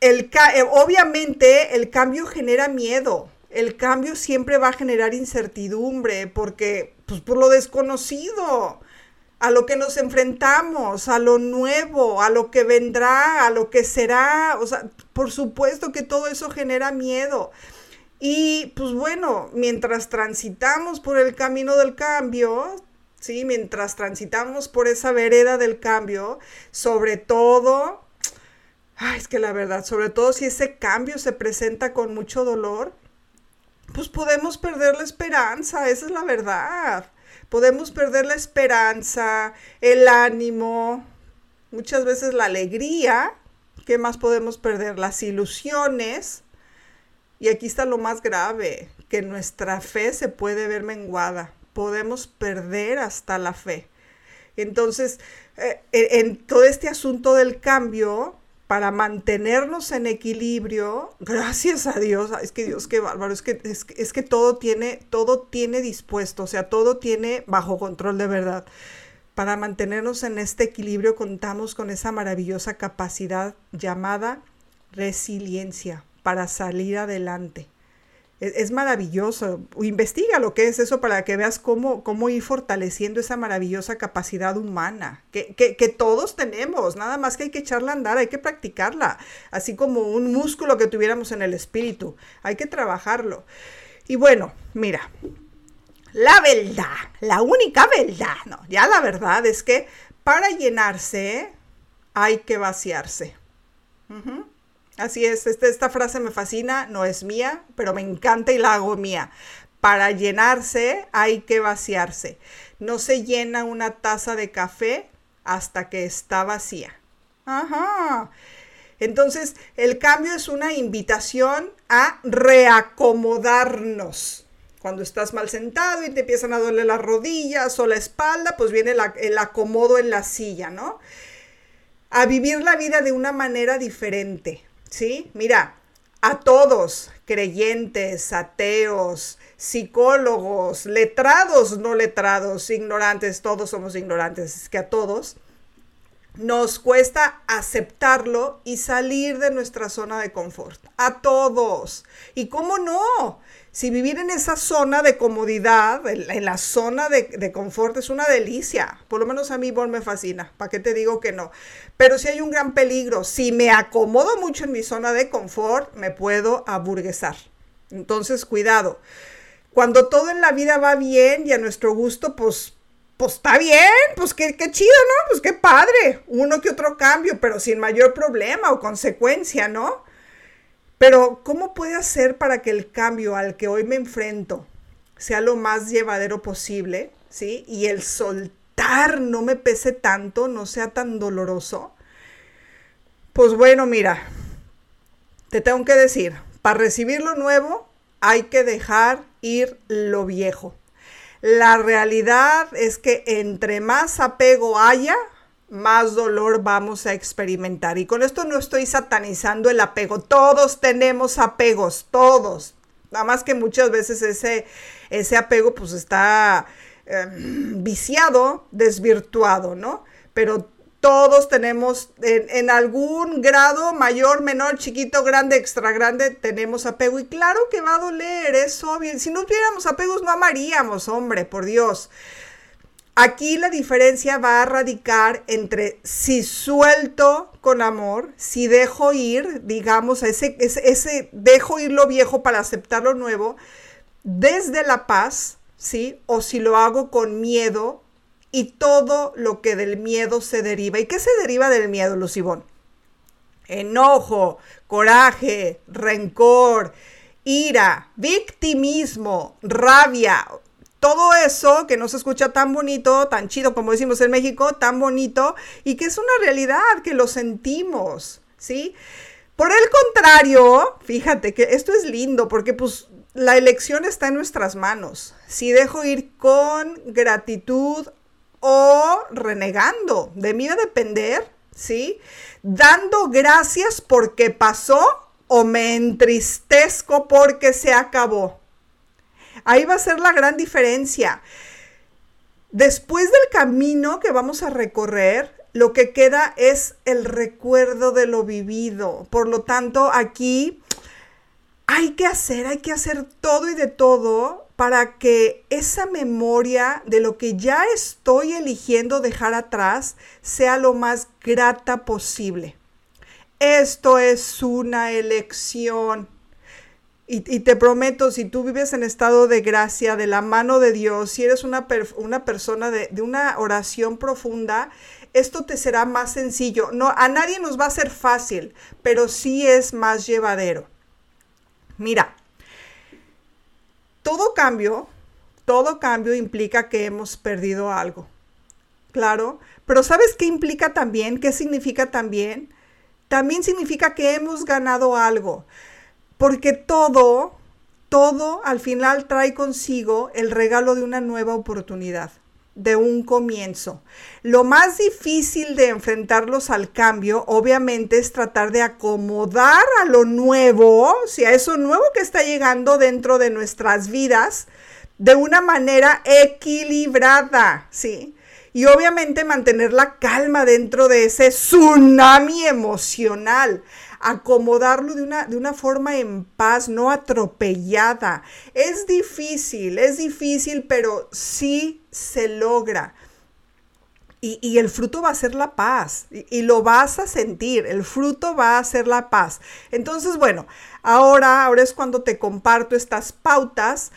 eh, 0.00 0.30
obviamente 0.70 1.74
el 1.74 1.90
cambio 1.90 2.24
genera 2.24 2.68
miedo. 2.68 3.30
El 3.50 3.76
cambio 3.76 4.14
siempre 4.14 4.56
va 4.56 4.68
a 4.68 4.72
generar 4.72 5.12
incertidumbre 5.12 6.28
porque, 6.28 6.94
pues, 7.04 7.20
por 7.20 7.36
lo 7.36 7.48
desconocido 7.48 8.80
a 9.38 9.50
lo 9.50 9.66
que 9.66 9.76
nos 9.76 9.96
enfrentamos, 9.96 11.08
a 11.08 11.18
lo 11.18 11.38
nuevo, 11.38 12.22
a 12.22 12.30
lo 12.30 12.50
que 12.50 12.64
vendrá, 12.64 13.46
a 13.46 13.50
lo 13.50 13.70
que 13.70 13.84
será. 13.84 14.58
O 14.60 14.66
sea, 14.66 14.88
por 15.12 15.30
supuesto 15.30 15.92
que 15.92 16.02
todo 16.02 16.26
eso 16.26 16.50
genera 16.50 16.92
miedo. 16.92 17.50
Y 18.18 18.72
pues 18.76 18.92
bueno, 18.94 19.50
mientras 19.52 20.08
transitamos 20.08 21.00
por 21.00 21.18
el 21.18 21.34
camino 21.34 21.76
del 21.76 21.94
cambio, 21.94 22.76
¿sí? 23.20 23.44
Mientras 23.44 23.94
transitamos 23.94 24.68
por 24.68 24.88
esa 24.88 25.12
vereda 25.12 25.58
del 25.58 25.80
cambio, 25.80 26.38
sobre 26.70 27.18
todo, 27.18 28.02
ay, 28.96 29.18
es 29.18 29.28
que 29.28 29.38
la 29.38 29.52
verdad, 29.52 29.84
sobre 29.84 30.08
todo 30.08 30.32
si 30.32 30.46
ese 30.46 30.76
cambio 30.78 31.18
se 31.18 31.32
presenta 31.32 31.92
con 31.92 32.14
mucho 32.14 32.44
dolor, 32.44 32.94
pues 33.94 34.08
podemos 34.08 34.56
perder 34.56 34.96
la 34.96 35.04
esperanza, 35.04 35.90
esa 35.90 36.06
es 36.06 36.12
la 36.12 36.24
verdad 36.24 37.10
podemos 37.48 37.90
perder 37.90 38.26
la 38.26 38.34
esperanza, 38.34 39.54
el 39.80 40.08
ánimo, 40.08 41.04
muchas 41.70 42.04
veces 42.04 42.34
la 42.34 42.46
alegría. 42.46 43.32
¿Qué 43.84 43.98
más 43.98 44.18
podemos 44.18 44.58
perder? 44.58 44.98
Las 44.98 45.22
ilusiones. 45.22 46.42
Y 47.38 47.48
aquí 47.48 47.66
está 47.66 47.84
lo 47.84 47.98
más 47.98 48.22
grave, 48.22 48.88
que 49.08 49.22
nuestra 49.22 49.80
fe 49.80 50.12
se 50.12 50.28
puede 50.28 50.66
ver 50.68 50.82
menguada. 50.82 51.52
Podemos 51.72 52.26
perder 52.26 52.98
hasta 52.98 53.38
la 53.38 53.52
fe. 53.52 53.88
Entonces, 54.56 55.20
eh, 55.58 55.80
en 55.92 56.36
todo 56.36 56.64
este 56.64 56.88
asunto 56.88 57.34
del 57.34 57.60
cambio, 57.60 58.36
para 58.66 58.90
mantenernos 58.90 59.92
en 59.92 60.06
equilibrio, 60.06 61.10
gracias 61.20 61.86
a 61.86 61.98
Dios, 62.00 62.30
es 62.42 62.52
que 62.52 62.64
Dios, 62.64 62.88
qué 62.88 63.00
bárbaro, 63.00 63.32
es 63.32 63.42
que, 63.42 63.60
es, 63.64 63.86
es, 63.96 64.12
que 64.12 64.22
todo 64.22 64.56
tiene, 64.56 65.00
todo 65.10 65.40
tiene 65.40 65.80
dispuesto, 65.80 66.44
o 66.44 66.46
sea, 66.46 66.68
todo 66.68 66.96
tiene 66.96 67.44
bajo 67.46 67.78
control 67.78 68.18
de 68.18 68.26
verdad. 68.26 68.66
Para 69.34 69.56
mantenernos 69.56 70.22
en 70.22 70.38
este 70.38 70.64
equilibrio 70.64 71.14
contamos 71.14 71.74
con 71.74 71.90
esa 71.90 72.10
maravillosa 72.10 72.74
capacidad 72.74 73.54
llamada 73.70 74.42
resiliencia 74.92 76.04
para 76.22 76.48
salir 76.48 76.98
adelante. 76.98 77.68
Es, 78.38 78.70
maravilloso. 78.70 79.60
Investiga 79.80 80.38
lo 80.38 80.52
que 80.52 80.68
es 80.68 80.78
eso 80.78 81.00
para 81.00 81.24
que 81.24 81.38
veas 81.38 81.58
cómo, 81.58 82.04
cómo 82.04 82.28
ir 82.28 82.42
fortaleciendo 82.42 83.18
esa 83.20 83.38
maravillosa 83.38 83.96
capacidad 83.96 84.58
humana 84.58 85.24
que, 85.30 85.54
que, 85.54 85.88
todos 85.88 86.36
tenemos. 86.36 86.96
Nada 86.96 87.16
más 87.16 87.36
que 87.36 87.44
hay 87.44 87.50
que 87.50 87.60
echarla 87.60 87.92
a 87.92 87.94
andar, 87.94 88.18
hay 88.18 88.26
que 88.26 88.36
practicarla. 88.36 89.18
Así 89.50 89.74
como 89.74 90.00
un 90.00 90.32
músculo 90.32 90.76
que 90.76 90.86
tuviéramos 90.86 91.32
en 91.32 91.40
el 91.40 91.54
espíritu. 91.54 92.16
Hay 92.42 92.56
que 92.56 92.66
trabajarlo. 92.66 93.44
Y 94.06 94.16
bueno, 94.16 94.52
mira, 94.74 95.10
la 96.12 96.40
verdad, 96.40 96.96
la 97.20 97.40
única 97.40 97.86
verdad, 97.86 98.36
no, 98.44 98.60
ya 98.68 98.86
la 98.86 99.00
verdad 99.00 99.44
es 99.46 99.62
que 99.62 99.88
para 100.24 100.50
llenarse 100.50 101.52
hay 102.14 102.38
que 102.38 102.58
vaciarse. 102.58 103.34
Así 104.96 105.26
es, 105.26 105.46
este, 105.46 105.68
esta 105.68 105.90
frase 105.90 106.20
me 106.20 106.30
fascina, 106.30 106.86
no 106.86 107.04
es 107.04 107.22
mía, 107.22 107.64
pero 107.74 107.92
me 107.92 108.00
encanta 108.00 108.52
y 108.52 108.58
la 108.58 108.72
hago 108.74 108.96
mía. 108.96 109.30
Para 109.80 110.10
llenarse 110.10 111.06
hay 111.12 111.42
que 111.42 111.60
vaciarse. 111.60 112.38
No 112.78 112.98
se 112.98 113.24
llena 113.24 113.64
una 113.64 113.96
taza 113.96 114.36
de 114.36 114.50
café 114.50 115.10
hasta 115.44 115.90
que 115.90 116.06
está 116.06 116.44
vacía. 116.44 116.98
Ajá. 117.44 118.30
Entonces, 118.98 119.56
el 119.76 119.98
cambio 119.98 120.34
es 120.34 120.48
una 120.48 120.72
invitación 120.72 121.70
a 121.88 122.18
reacomodarnos. 122.24 124.46
Cuando 124.80 125.02
estás 125.02 125.32
mal 125.34 125.48
sentado 125.48 126.02
y 126.04 126.10
te 126.10 126.20
empiezan 126.20 126.52
a 126.52 126.58
doler 126.58 126.86
las 126.86 127.00
rodillas 127.00 127.78
o 127.78 127.86
la 127.86 127.94
espalda, 127.96 128.56
pues 128.56 128.72
viene 128.72 128.94
el 129.16 129.38
acomodo 129.38 129.98
en 129.98 130.10
la 130.10 130.22
silla, 130.22 130.70
¿no? 130.70 130.98
A 132.10 132.26
vivir 132.26 132.62
la 132.62 132.76
vida 132.76 133.00
de 133.02 133.12
una 133.12 133.32
manera 133.32 133.78
diferente, 133.78 134.65
¿sí? 134.90 135.30
Mira, 135.34 135.74
a 136.20 136.40
todos, 136.40 137.10
creyentes, 137.24 138.32
ateos, 138.32 139.38
psicólogos, 139.56 140.86
letrados, 140.86 141.78
no 141.78 141.94
letrados, 141.94 142.70
ignorantes, 142.70 143.42
todos 143.42 143.70
somos 143.70 143.94
ignorantes, 143.94 144.56
es 144.56 144.68
que 144.68 144.78
a 144.78 144.88
todos 144.88 145.36
nos 146.36 146.78
cuesta 146.78 147.40
aceptarlo 147.46 148.60
y 148.64 148.76
salir 148.76 149.38
de 149.38 149.50
nuestra 149.50 149.88
zona 149.88 150.20
de 150.20 150.32
confort. 150.32 150.80
A 150.96 151.20
todos. 151.20 152.04
¿Y 152.34 152.48
cómo 152.48 152.78
no? 152.78 153.40
Si 153.76 153.90
vivir 153.90 154.18
en 154.18 154.30
esa 154.30 154.56
zona 154.56 155.02
de 155.02 155.18
comodidad, 155.18 156.00
en, 156.08 156.46
la 156.46 156.56
zona 156.56 157.10
de, 157.10 157.52
confort, 157.52 157.98
es 157.98 158.08
una 158.08 158.24
delicia. 158.24 159.00
Por 159.06 159.20
lo 159.20 159.26
menos 159.26 159.50
a 159.50 159.58
mí 159.58 159.70
Bon 159.70 159.90
me 159.90 160.00
fascina. 160.00 160.50
¿Para 160.56 160.70
qué 160.70 160.80
te 160.80 160.94
digo 160.94 161.20
que 161.20 161.32
no? 161.32 161.50
Pero 161.98 162.18
si 162.18 162.28
hay 162.28 162.40
un 162.40 162.50
gran 162.50 162.72
peligro. 162.72 163.22
Si 163.22 163.52
me 163.52 163.70
acomodo 163.70 164.38
mucho 164.38 164.64
en 164.64 164.72
mi 164.72 164.82
zona 164.82 165.12
de 165.12 165.28
confort, 165.28 165.94
me 165.94 166.10
puedo 166.10 166.64
aburguesar. 166.66 167.36
Entonces, 167.90 168.46
cuidado. 168.46 168.98
Cuando 169.74 170.08
todo 170.08 170.30
en 170.30 170.40
la 170.40 170.52
vida 170.52 170.78
va 170.78 170.94
bien 170.94 171.46
y 171.46 171.52
a 171.52 171.58
nuestro 171.58 171.92
gusto, 171.92 172.34
pues 172.34 172.72
pues 173.18 173.34
está 173.34 173.58
bien, 173.58 173.90
pues 174.16 174.32
qué, 174.32 174.56
qué, 174.56 174.70
chido, 174.70 174.88
¿no? 174.88 175.30
Pues 175.30 175.42
qué 175.42 175.52
padre, 175.52 176.22
uno 176.28 176.62
que 176.62 176.70
otro 176.70 176.96
cambio, 176.96 177.38
pero 177.40 177.60
sin 177.60 177.78
mayor 177.78 178.14
problema 178.14 178.72
o 178.72 178.80
consecuencia, 178.80 179.68
¿no? 179.68 180.05
Pero 180.98 181.42
¿cómo 181.44 181.74
puede 181.74 181.94
hacer 181.94 182.38
para 182.38 182.62
que 182.62 182.70
el 182.70 182.90
cambio 182.90 183.36
al 183.36 183.56
que 183.56 183.68
hoy 183.68 183.84
me 183.84 183.96
enfrento 183.96 184.66
sea 185.16 185.40
lo 185.40 185.56
más 185.56 185.90
llevadero 185.90 186.42
posible, 186.42 187.10
¿sí? 187.28 187.64
Y 187.66 187.86
el 187.86 188.02
soltar 188.02 189.20
no 189.20 189.42
me 189.42 189.56
pese 189.56 189.92
tanto, 189.92 190.48
no 190.48 190.66
sea 190.66 190.90
tan 190.90 191.18
doloroso. 191.18 191.92
Pues 193.32 193.54
bueno, 193.54 193.86
mira, 193.86 194.22
te 195.50 195.60
tengo 195.60 195.84
que 195.84 195.94
decir, 195.94 196.34
para 196.62 196.78
recibir 196.78 197.22
lo 197.22 197.34
nuevo 197.34 197.88
hay 198.20 198.44
que 198.44 198.64
dejar 198.64 199.24
ir 199.40 199.78
lo 199.88 200.24
viejo. 200.24 200.74
La 201.42 201.76
realidad 201.76 202.68
es 202.74 202.98
que 202.98 203.22
entre 203.26 203.80
más 203.80 204.20
apego 204.20 204.78
haya, 204.78 205.14
más 205.68 206.14
dolor 206.14 206.62
vamos 206.62 207.06
a 207.06 207.12
experimentar. 207.12 207.98
Y 207.98 208.06
con 208.06 208.22
esto 208.22 208.44
no 208.44 208.58
estoy 208.58 208.86
satanizando 208.86 209.70
el 209.70 209.80
apego. 209.80 210.20
Todos 210.20 210.80
tenemos 210.80 211.38
apegos, 211.38 212.06
todos. 212.10 212.74
Nada 213.10 213.24
más 213.24 213.44
que 213.44 213.54
muchas 213.54 213.90
veces 213.90 214.22
ese, 214.22 214.66
ese 215.10 215.36
apego 215.36 215.74
pues 215.74 215.92
está 215.92 216.66
em, 217.06 217.82
viciado, 217.82 218.66
desvirtuado, 218.70 219.74
¿no? 219.74 220.04
Pero 220.34 220.68
todos 221.00 221.48
tenemos 221.48 222.10
en, 222.22 222.68
algún 222.68 223.40
grado, 223.40 223.92
mayor, 223.92 224.42
menor, 224.42 224.76
chiquito, 224.76 225.22
grande, 225.22 225.56
extra 225.56 225.92
grande, 225.92 226.30
tenemos 226.30 226.84
apego. 226.84 227.20
Y 227.20 227.26
claro 227.26 227.60
que 227.70 227.80
va 227.80 227.94
a 227.94 228.00
doler, 228.00 228.54
es 228.54 228.82
obvio. 228.82 229.16
Si 229.18 229.30
no 229.30 229.44
tuviéramos 229.44 229.86
apegos, 229.86 230.22
no 230.22 230.30
amaríamos, 230.30 231.08
hombre, 231.08 231.44
por 231.44 231.64
Dios. 231.64 232.10
Aquí 233.18 233.56
la 233.56 233.70
diferencia 233.70 234.36
va 234.36 234.60
a 234.60 234.66
radicar 234.66 235.42
entre 235.46 235.98
si 236.02 236.42
suelto 236.42 237.50
con 237.62 237.80
amor, 237.80 238.34
si 238.36 238.66
dejo 238.66 239.14
ir, 239.14 239.62
digamos, 239.64 240.22
ese, 240.22 240.54
ese, 240.60 240.86
ese 240.90 241.30
dejo 241.32 241.78
ir 241.78 241.92
lo 241.92 242.06
viejo 242.06 242.42
para 242.42 242.58
aceptar 242.58 243.02
lo 243.02 243.14
nuevo, 243.14 243.56
desde 244.22 244.86
la 244.86 245.06
paz, 245.06 245.56
¿sí? 245.78 246.20
O 246.26 246.42
si 246.42 246.58
lo 246.58 246.76
hago 246.76 247.10
con 247.10 247.40
miedo 247.40 248.02
y 248.52 248.72
todo 248.72 249.32
lo 249.34 249.62
que 249.62 249.76
del 249.76 249.96
miedo 249.96 250.42
se 250.42 250.60
deriva. 250.60 250.98
¿Y 250.98 251.06
qué 251.06 251.18
se 251.18 251.30
deriva 251.40 251.70
del 251.70 251.88
miedo, 251.88 252.16
Lucibón? 252.16 252.64
Enojo, 253.66 254.58
coraje, 254.88 255.80
rencor, 255.88 256.92
ira, 257.44 258.10
victimismo, 258.16 259.56
rabia, 259.62 260.46
todo 261.00 261.34
eso 261.34 261.86
que 261.86 261.96
no 261.96 262.08
se 262.08 262.16
escucha 262.16 262.52
tan 262.52 262.72
bonito, 262.72 263.28
tan 263.28 263.48
chido 263.48 263.74
como 263.74 263.92
decimos 263.92 264.20
en 264.20 264.30
México, 264.30 264.74
tan 264.74 264.98
bonito 264.98 265.54
y 265.84 265.96
que 265.96 266.06
es 266.06 266.18
una 266.18 266.26
realidad, 266.40 267.02
que 267.04 267.14
lo 267.14 267.26
sentimos, 267.26 268.40
¿sí? 268.56 268.94
Por 269.56 269.70
el 269.70 269.90
contrario, 269.90 270.96
fíjate 271.04 271.54
que 271.54 271.62
esto 271.70 271.92
es 271.92 272.04
lindo 272.04 272.48
porque 272.48 272.74
pues 272.74 273.08
la 273.34 273.56
elección 273.56 274.04
está 274.04 274.28
en 274.28 274.34
nuestras 274.34 274.76
manos. 274.76 275.34
Si 275.46 275.72
dejo 275.72 276.04
ir 276.04 276.36
con 276.38 277.00
gratitud, 277.06 278.08
o 278.60 279.20
renegando. 279.30 280.32
De 280.34 280.54
mí 280.54 280.66
va 280.66 280.74
a 280.74 280.76
depender, 280.76 281.48
¿sí? 281.74 282.18
Dando 282.62 283.28
gracias 283.28 284.00
porque 284.00 284.50
pasó 284.50 285.00
o 285.46 285.64
me 285.64 285.94
entristezco 285.94 287.28
porque 287.28 287.72
se 287.72 287.92
acabó. 287.92 288.58
Ahí 289.66 289.84
va 289.84 289.94
a 289.94 289.98
ser 289.98 290.20
la 290.20 290.32
gran 290.32 290.56
diferencia. 290.56 291.42
Después 292.70 293.24
del 293.24 293.50
camino 293.50 294.20
que 294.20 294.30
vamos 294.30 294.62
a 294.62 294.70
recorrer, 294.70 295.52
lo 295.72 295.92
que 295.92 296.12
queda 296.12 296.54
es 296.56 296.94
el 297.04 297.24
recuerdo 297.24 298.12
de 298.12 298.26
lo 298.26 298.44
vivido. 298.44 299.26
Por 299.28 299.48
lo 299.48 299.62
tanto, 299.62 300.10
aquí 300.12 300.80
hay 301.86 302.10
que 302.10 302.26
hacer, 302.26 302.66
hay 302.66 302.78
que 302.78 302.92
hacer 302.92 303.24
todo 303.24 303.68
y 303.68 303.74
de 303.74 303.88
todo 303.88 304.68
para 304.76 305.18
que 305.18 305.64
esa 305.68 306.06
memoria 306.06 307.02
de 307.04 307.20
lo 307.20 307.36
que 307.36 307.56
ya 307.56 307.84
estoy 307.92 308.52
eligiendo 308.52 309.20
dejar 309.20 309.52
atrás 309.52 310.14
sea 310.42 310.78
lo 310.78 310.94
más 310.94 311.26
grata 311.42 312.04
posible. 312.04 312.76
Esto 313.58 314.18
es 314.18 314.62
una 314.62 315.10
elección. 315.10 316.28
Y, 317.28 317.40
te 317.40 317.74
prometo, 317.74 318.30
si 318.30 318.44
tú 318.44 318.62
vives 318.62 318.92
en 318.92 319.02
estado 319.02 319.48
de 319.48 319.60
gracia, 319.60 320.14
de 320.14 320.28
la 320.28 320.42
mano 320.42 320.78
de 320.78 320.92
Dios, 320.92 321.32
si 321.32 321.42
eres 321.42 321.64
una, 321.64 321.88
una 322.14 322.44
persona 322.44 322.92
de, 322.92 323.08
de, 323.10 323.20
una 323.20 323.58
oración 323.58 324.16
profunda, 324.16 324.90
esto 325.32 325.64
te 325.64 325.76
será 325.76 326.04
más 326.04 326.32
sencillo. 326.32 326.90
No, 326.92 327.12
a 327.16 327.26
nadie 327.26 327.58
nos 327.58 327.80
va 327.80 327.86
a 327.86 327.90
ser 327.90 328.10
fácil, 328.10 328.74
pero 329.02 329.26
sí 329.26 329.66
es 329.66 329.92
más 329.92 330.24
llevadero. 330.24 330.86
Mira, 331.98 332.36
todo 334.22 334.54
cambio, 334.54 335.08
todo 335.64 335.98
cambio 335.98 336.34
implica 336.34 336.88
que 336.88 337.06
hemos 337.06 337.36
perdido 337.36 337.92
algo. 337.92 338.28
Claro, 339.12 339.58
pero 339.86 340.02
¿sabes 340.02 340.34
qué 340.38 340.46
implica 340.46 340.92
también? 340.92 341.40
¿Qué 341.40 341.52
significa 341.52 342.10
también? 342.10 342.72
También 343.28 343.62
significa 343.62 344.14
que 344.14 344.34
hemos 344.34 344.64
ganado 344.64 345.16
algo, 345.16 345.64
porque 346.38 346.72
todo, 346.72 347.54
todo 348.08 348.60
al 348.64 348.80
final 348.80 349.26
trae 349.26 349.54
consigo 349.54 350.30
el 350.34 350.50
regalo 350.50 350.94
de 350.94 351.02
una 351.02 351.20
nueva 351.20 351.54
oportunidad 351.54 352.30
de 352.76 352.94
un 352.94 353.22
comienzo. 353.22 354.02
Lo 354.42 354.62
más 354.62 354.98
difícil 354.98 355.74
de 355.76 355.88
enfrentarlos 355.88 356.70
al 356.70 356.92
cambio, 356.92 357.42
obviamente, 357.48 358.18
es 358.18 358.32
tratar 358.32 358.70
de 358.70 358.82
acomodar 358.82 359.82
a 360.02 360.04
lo 360.04 360.24
nuevo, 360.24 361.12
si 361.26 361.44
a 361.44 361.52
eso 361.52 361.78
nuevo 361.78 362.04
que 362.14 362.20
está 362.20 362.44
llegando 362.44 362.98
dentro 362.98 363.38
de 363.38 363.50
nuestras 363.50 364.08
vidas, 364.08 364.68
de 365.18 365.34
una 365.34 365.62
manera 365.62 366.20
equilibrada, 366.26 367.88
¿sí? 367.90 368.34
Y 368.74 368.84
obviamente 368.84 369.44
mantener 369.44 369.94
la 369.94 370.18
calma 370.18 370.66
dentro 370.66 371.08
de 371.08 371.24
ese 371.24 371.48
tsunami 371.48 372.66
emocional 372.66 373.82
acomodarlo 374.26 375.14
de 375.14 375.22
una, 375.22 375.44
de 375.44 375.56
una 375.56 375.72
forma 375.72 376.16
en 376.16 376.44
paz, 376.44 376.88
no 376.88 377.10
atropellada. 377.12 378.42
Es 378.74 379.06
difícil, 379.06 379.98
es 379.98 380.18
difícil, 380.18 380.84
pero 380.88 381.28
sí 381.30 382.04
se 382.10 382.48
logra. 382.48 383.14
Y, 384.40 384.78
el 384.78 384.90
fruto 384.90 385.22
va 385.22 385.30
a 385.30 385.34
ser 385.34 385.56
la 385.56 385.74
paz 385.74 386.26
y, 386.30 386.46
y, 386.50 386.62
lo 386.62 386.82
vas 386.82 387.18
a 387.18 387.26
sentir, 387.26 387.84
el 387.84 388.04
fruto 388.04 388.54
va 388.54 388.78
a 388.78 388.84
ser 388.84 389.08
la 389.08 389.28
paz. 389.28 389.60
Entonces, 389.90 390.36
bueno, 390.36 390.66
ahora, 391.02 391.64
ahora 391.64 391.82
es 391.82 391.92
cuando 391.92 392.22
te 392.22 392.38
comparto 392.38 392.94
estas 392.94 393.32
pautas, 393.32 394.12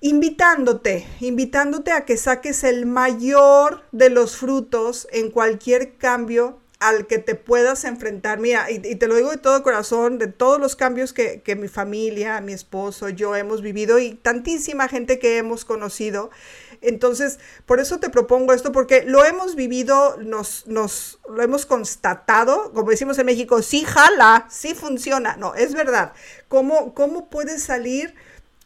invitándote, 0.00 1.06
invitándote 1.20 1.92
a 1.92 2.06
que 2.06 2.16
saques 2.16 2.64
el 2.64 2.86
mayor 2.86 3.82
de 3.92 4.08
los 4.08 4.36
frutos 4.36 5.06
en 5.10 5.30
cualquier 5.30 5.96
cambio 5.98 6.60
al 6.78 7.06
que 7.06 7.18
te 7.18 7.34
puedas 7.34 7.84
enfrentar. 7.84 8.38
Mira, 8.38 8.70
y, 8.70 8.78
te 8.80 9.06
lo 9.06 9.16
digo 9.16 9.30
de 9.30 9.38
todo 9.38 9.62
corazón, 9.62 10.18
de 10.18 10.26
todos 10.26 10.60
los 10.60 10.76
cambios 10.76 11.12
que, 11.12 11.40
que, 11.40 11.56
mi 11.56 11.68
familia, 11.68 12.40
mi 12.40 12.52
esposo, 12.52 13.08
yo 13.08 13.34
hemos 13.34 13.62
vivido 13.62 13.98
y 13.98 14.14
tantísima 14.14 14.88
gente 14.88 15.18
que 15.18 15.38
hemos 15.38 15.64
conocido. 15.64 16.30
Entonces, 16.82 17.38
por 17.64 17.80
eso 17.80 17.98
te 17.98 18.10
propongo 18.10 18.52
esto, 18.52 18.72
porque 18.72 19.02
lo 19.04 19.24
hemos 19.24 19.54
vivido, 19.54 20.18
nos, 20.18 20.66
nos 20.66 21.18
lo 21.28 21.42
hemos 21.42 21.64
constatado, 21.64 22.72
como 22.72 22.90
decimos 22.90 23.18
en 23.18 23.26
México, 23.26 23.62
sí 23.62 23.84
jala, 23.84 24.46
sí 24.50 24.74
funciona. 24.74 25.36
No, 25.36 25.54
es 25.54 25.74
verdad. 25.74 26.12
¿Cómo, 26.48 26.94
cómo 26.94 27.30
puedes 27.30 27.62
salir 27.62 28.14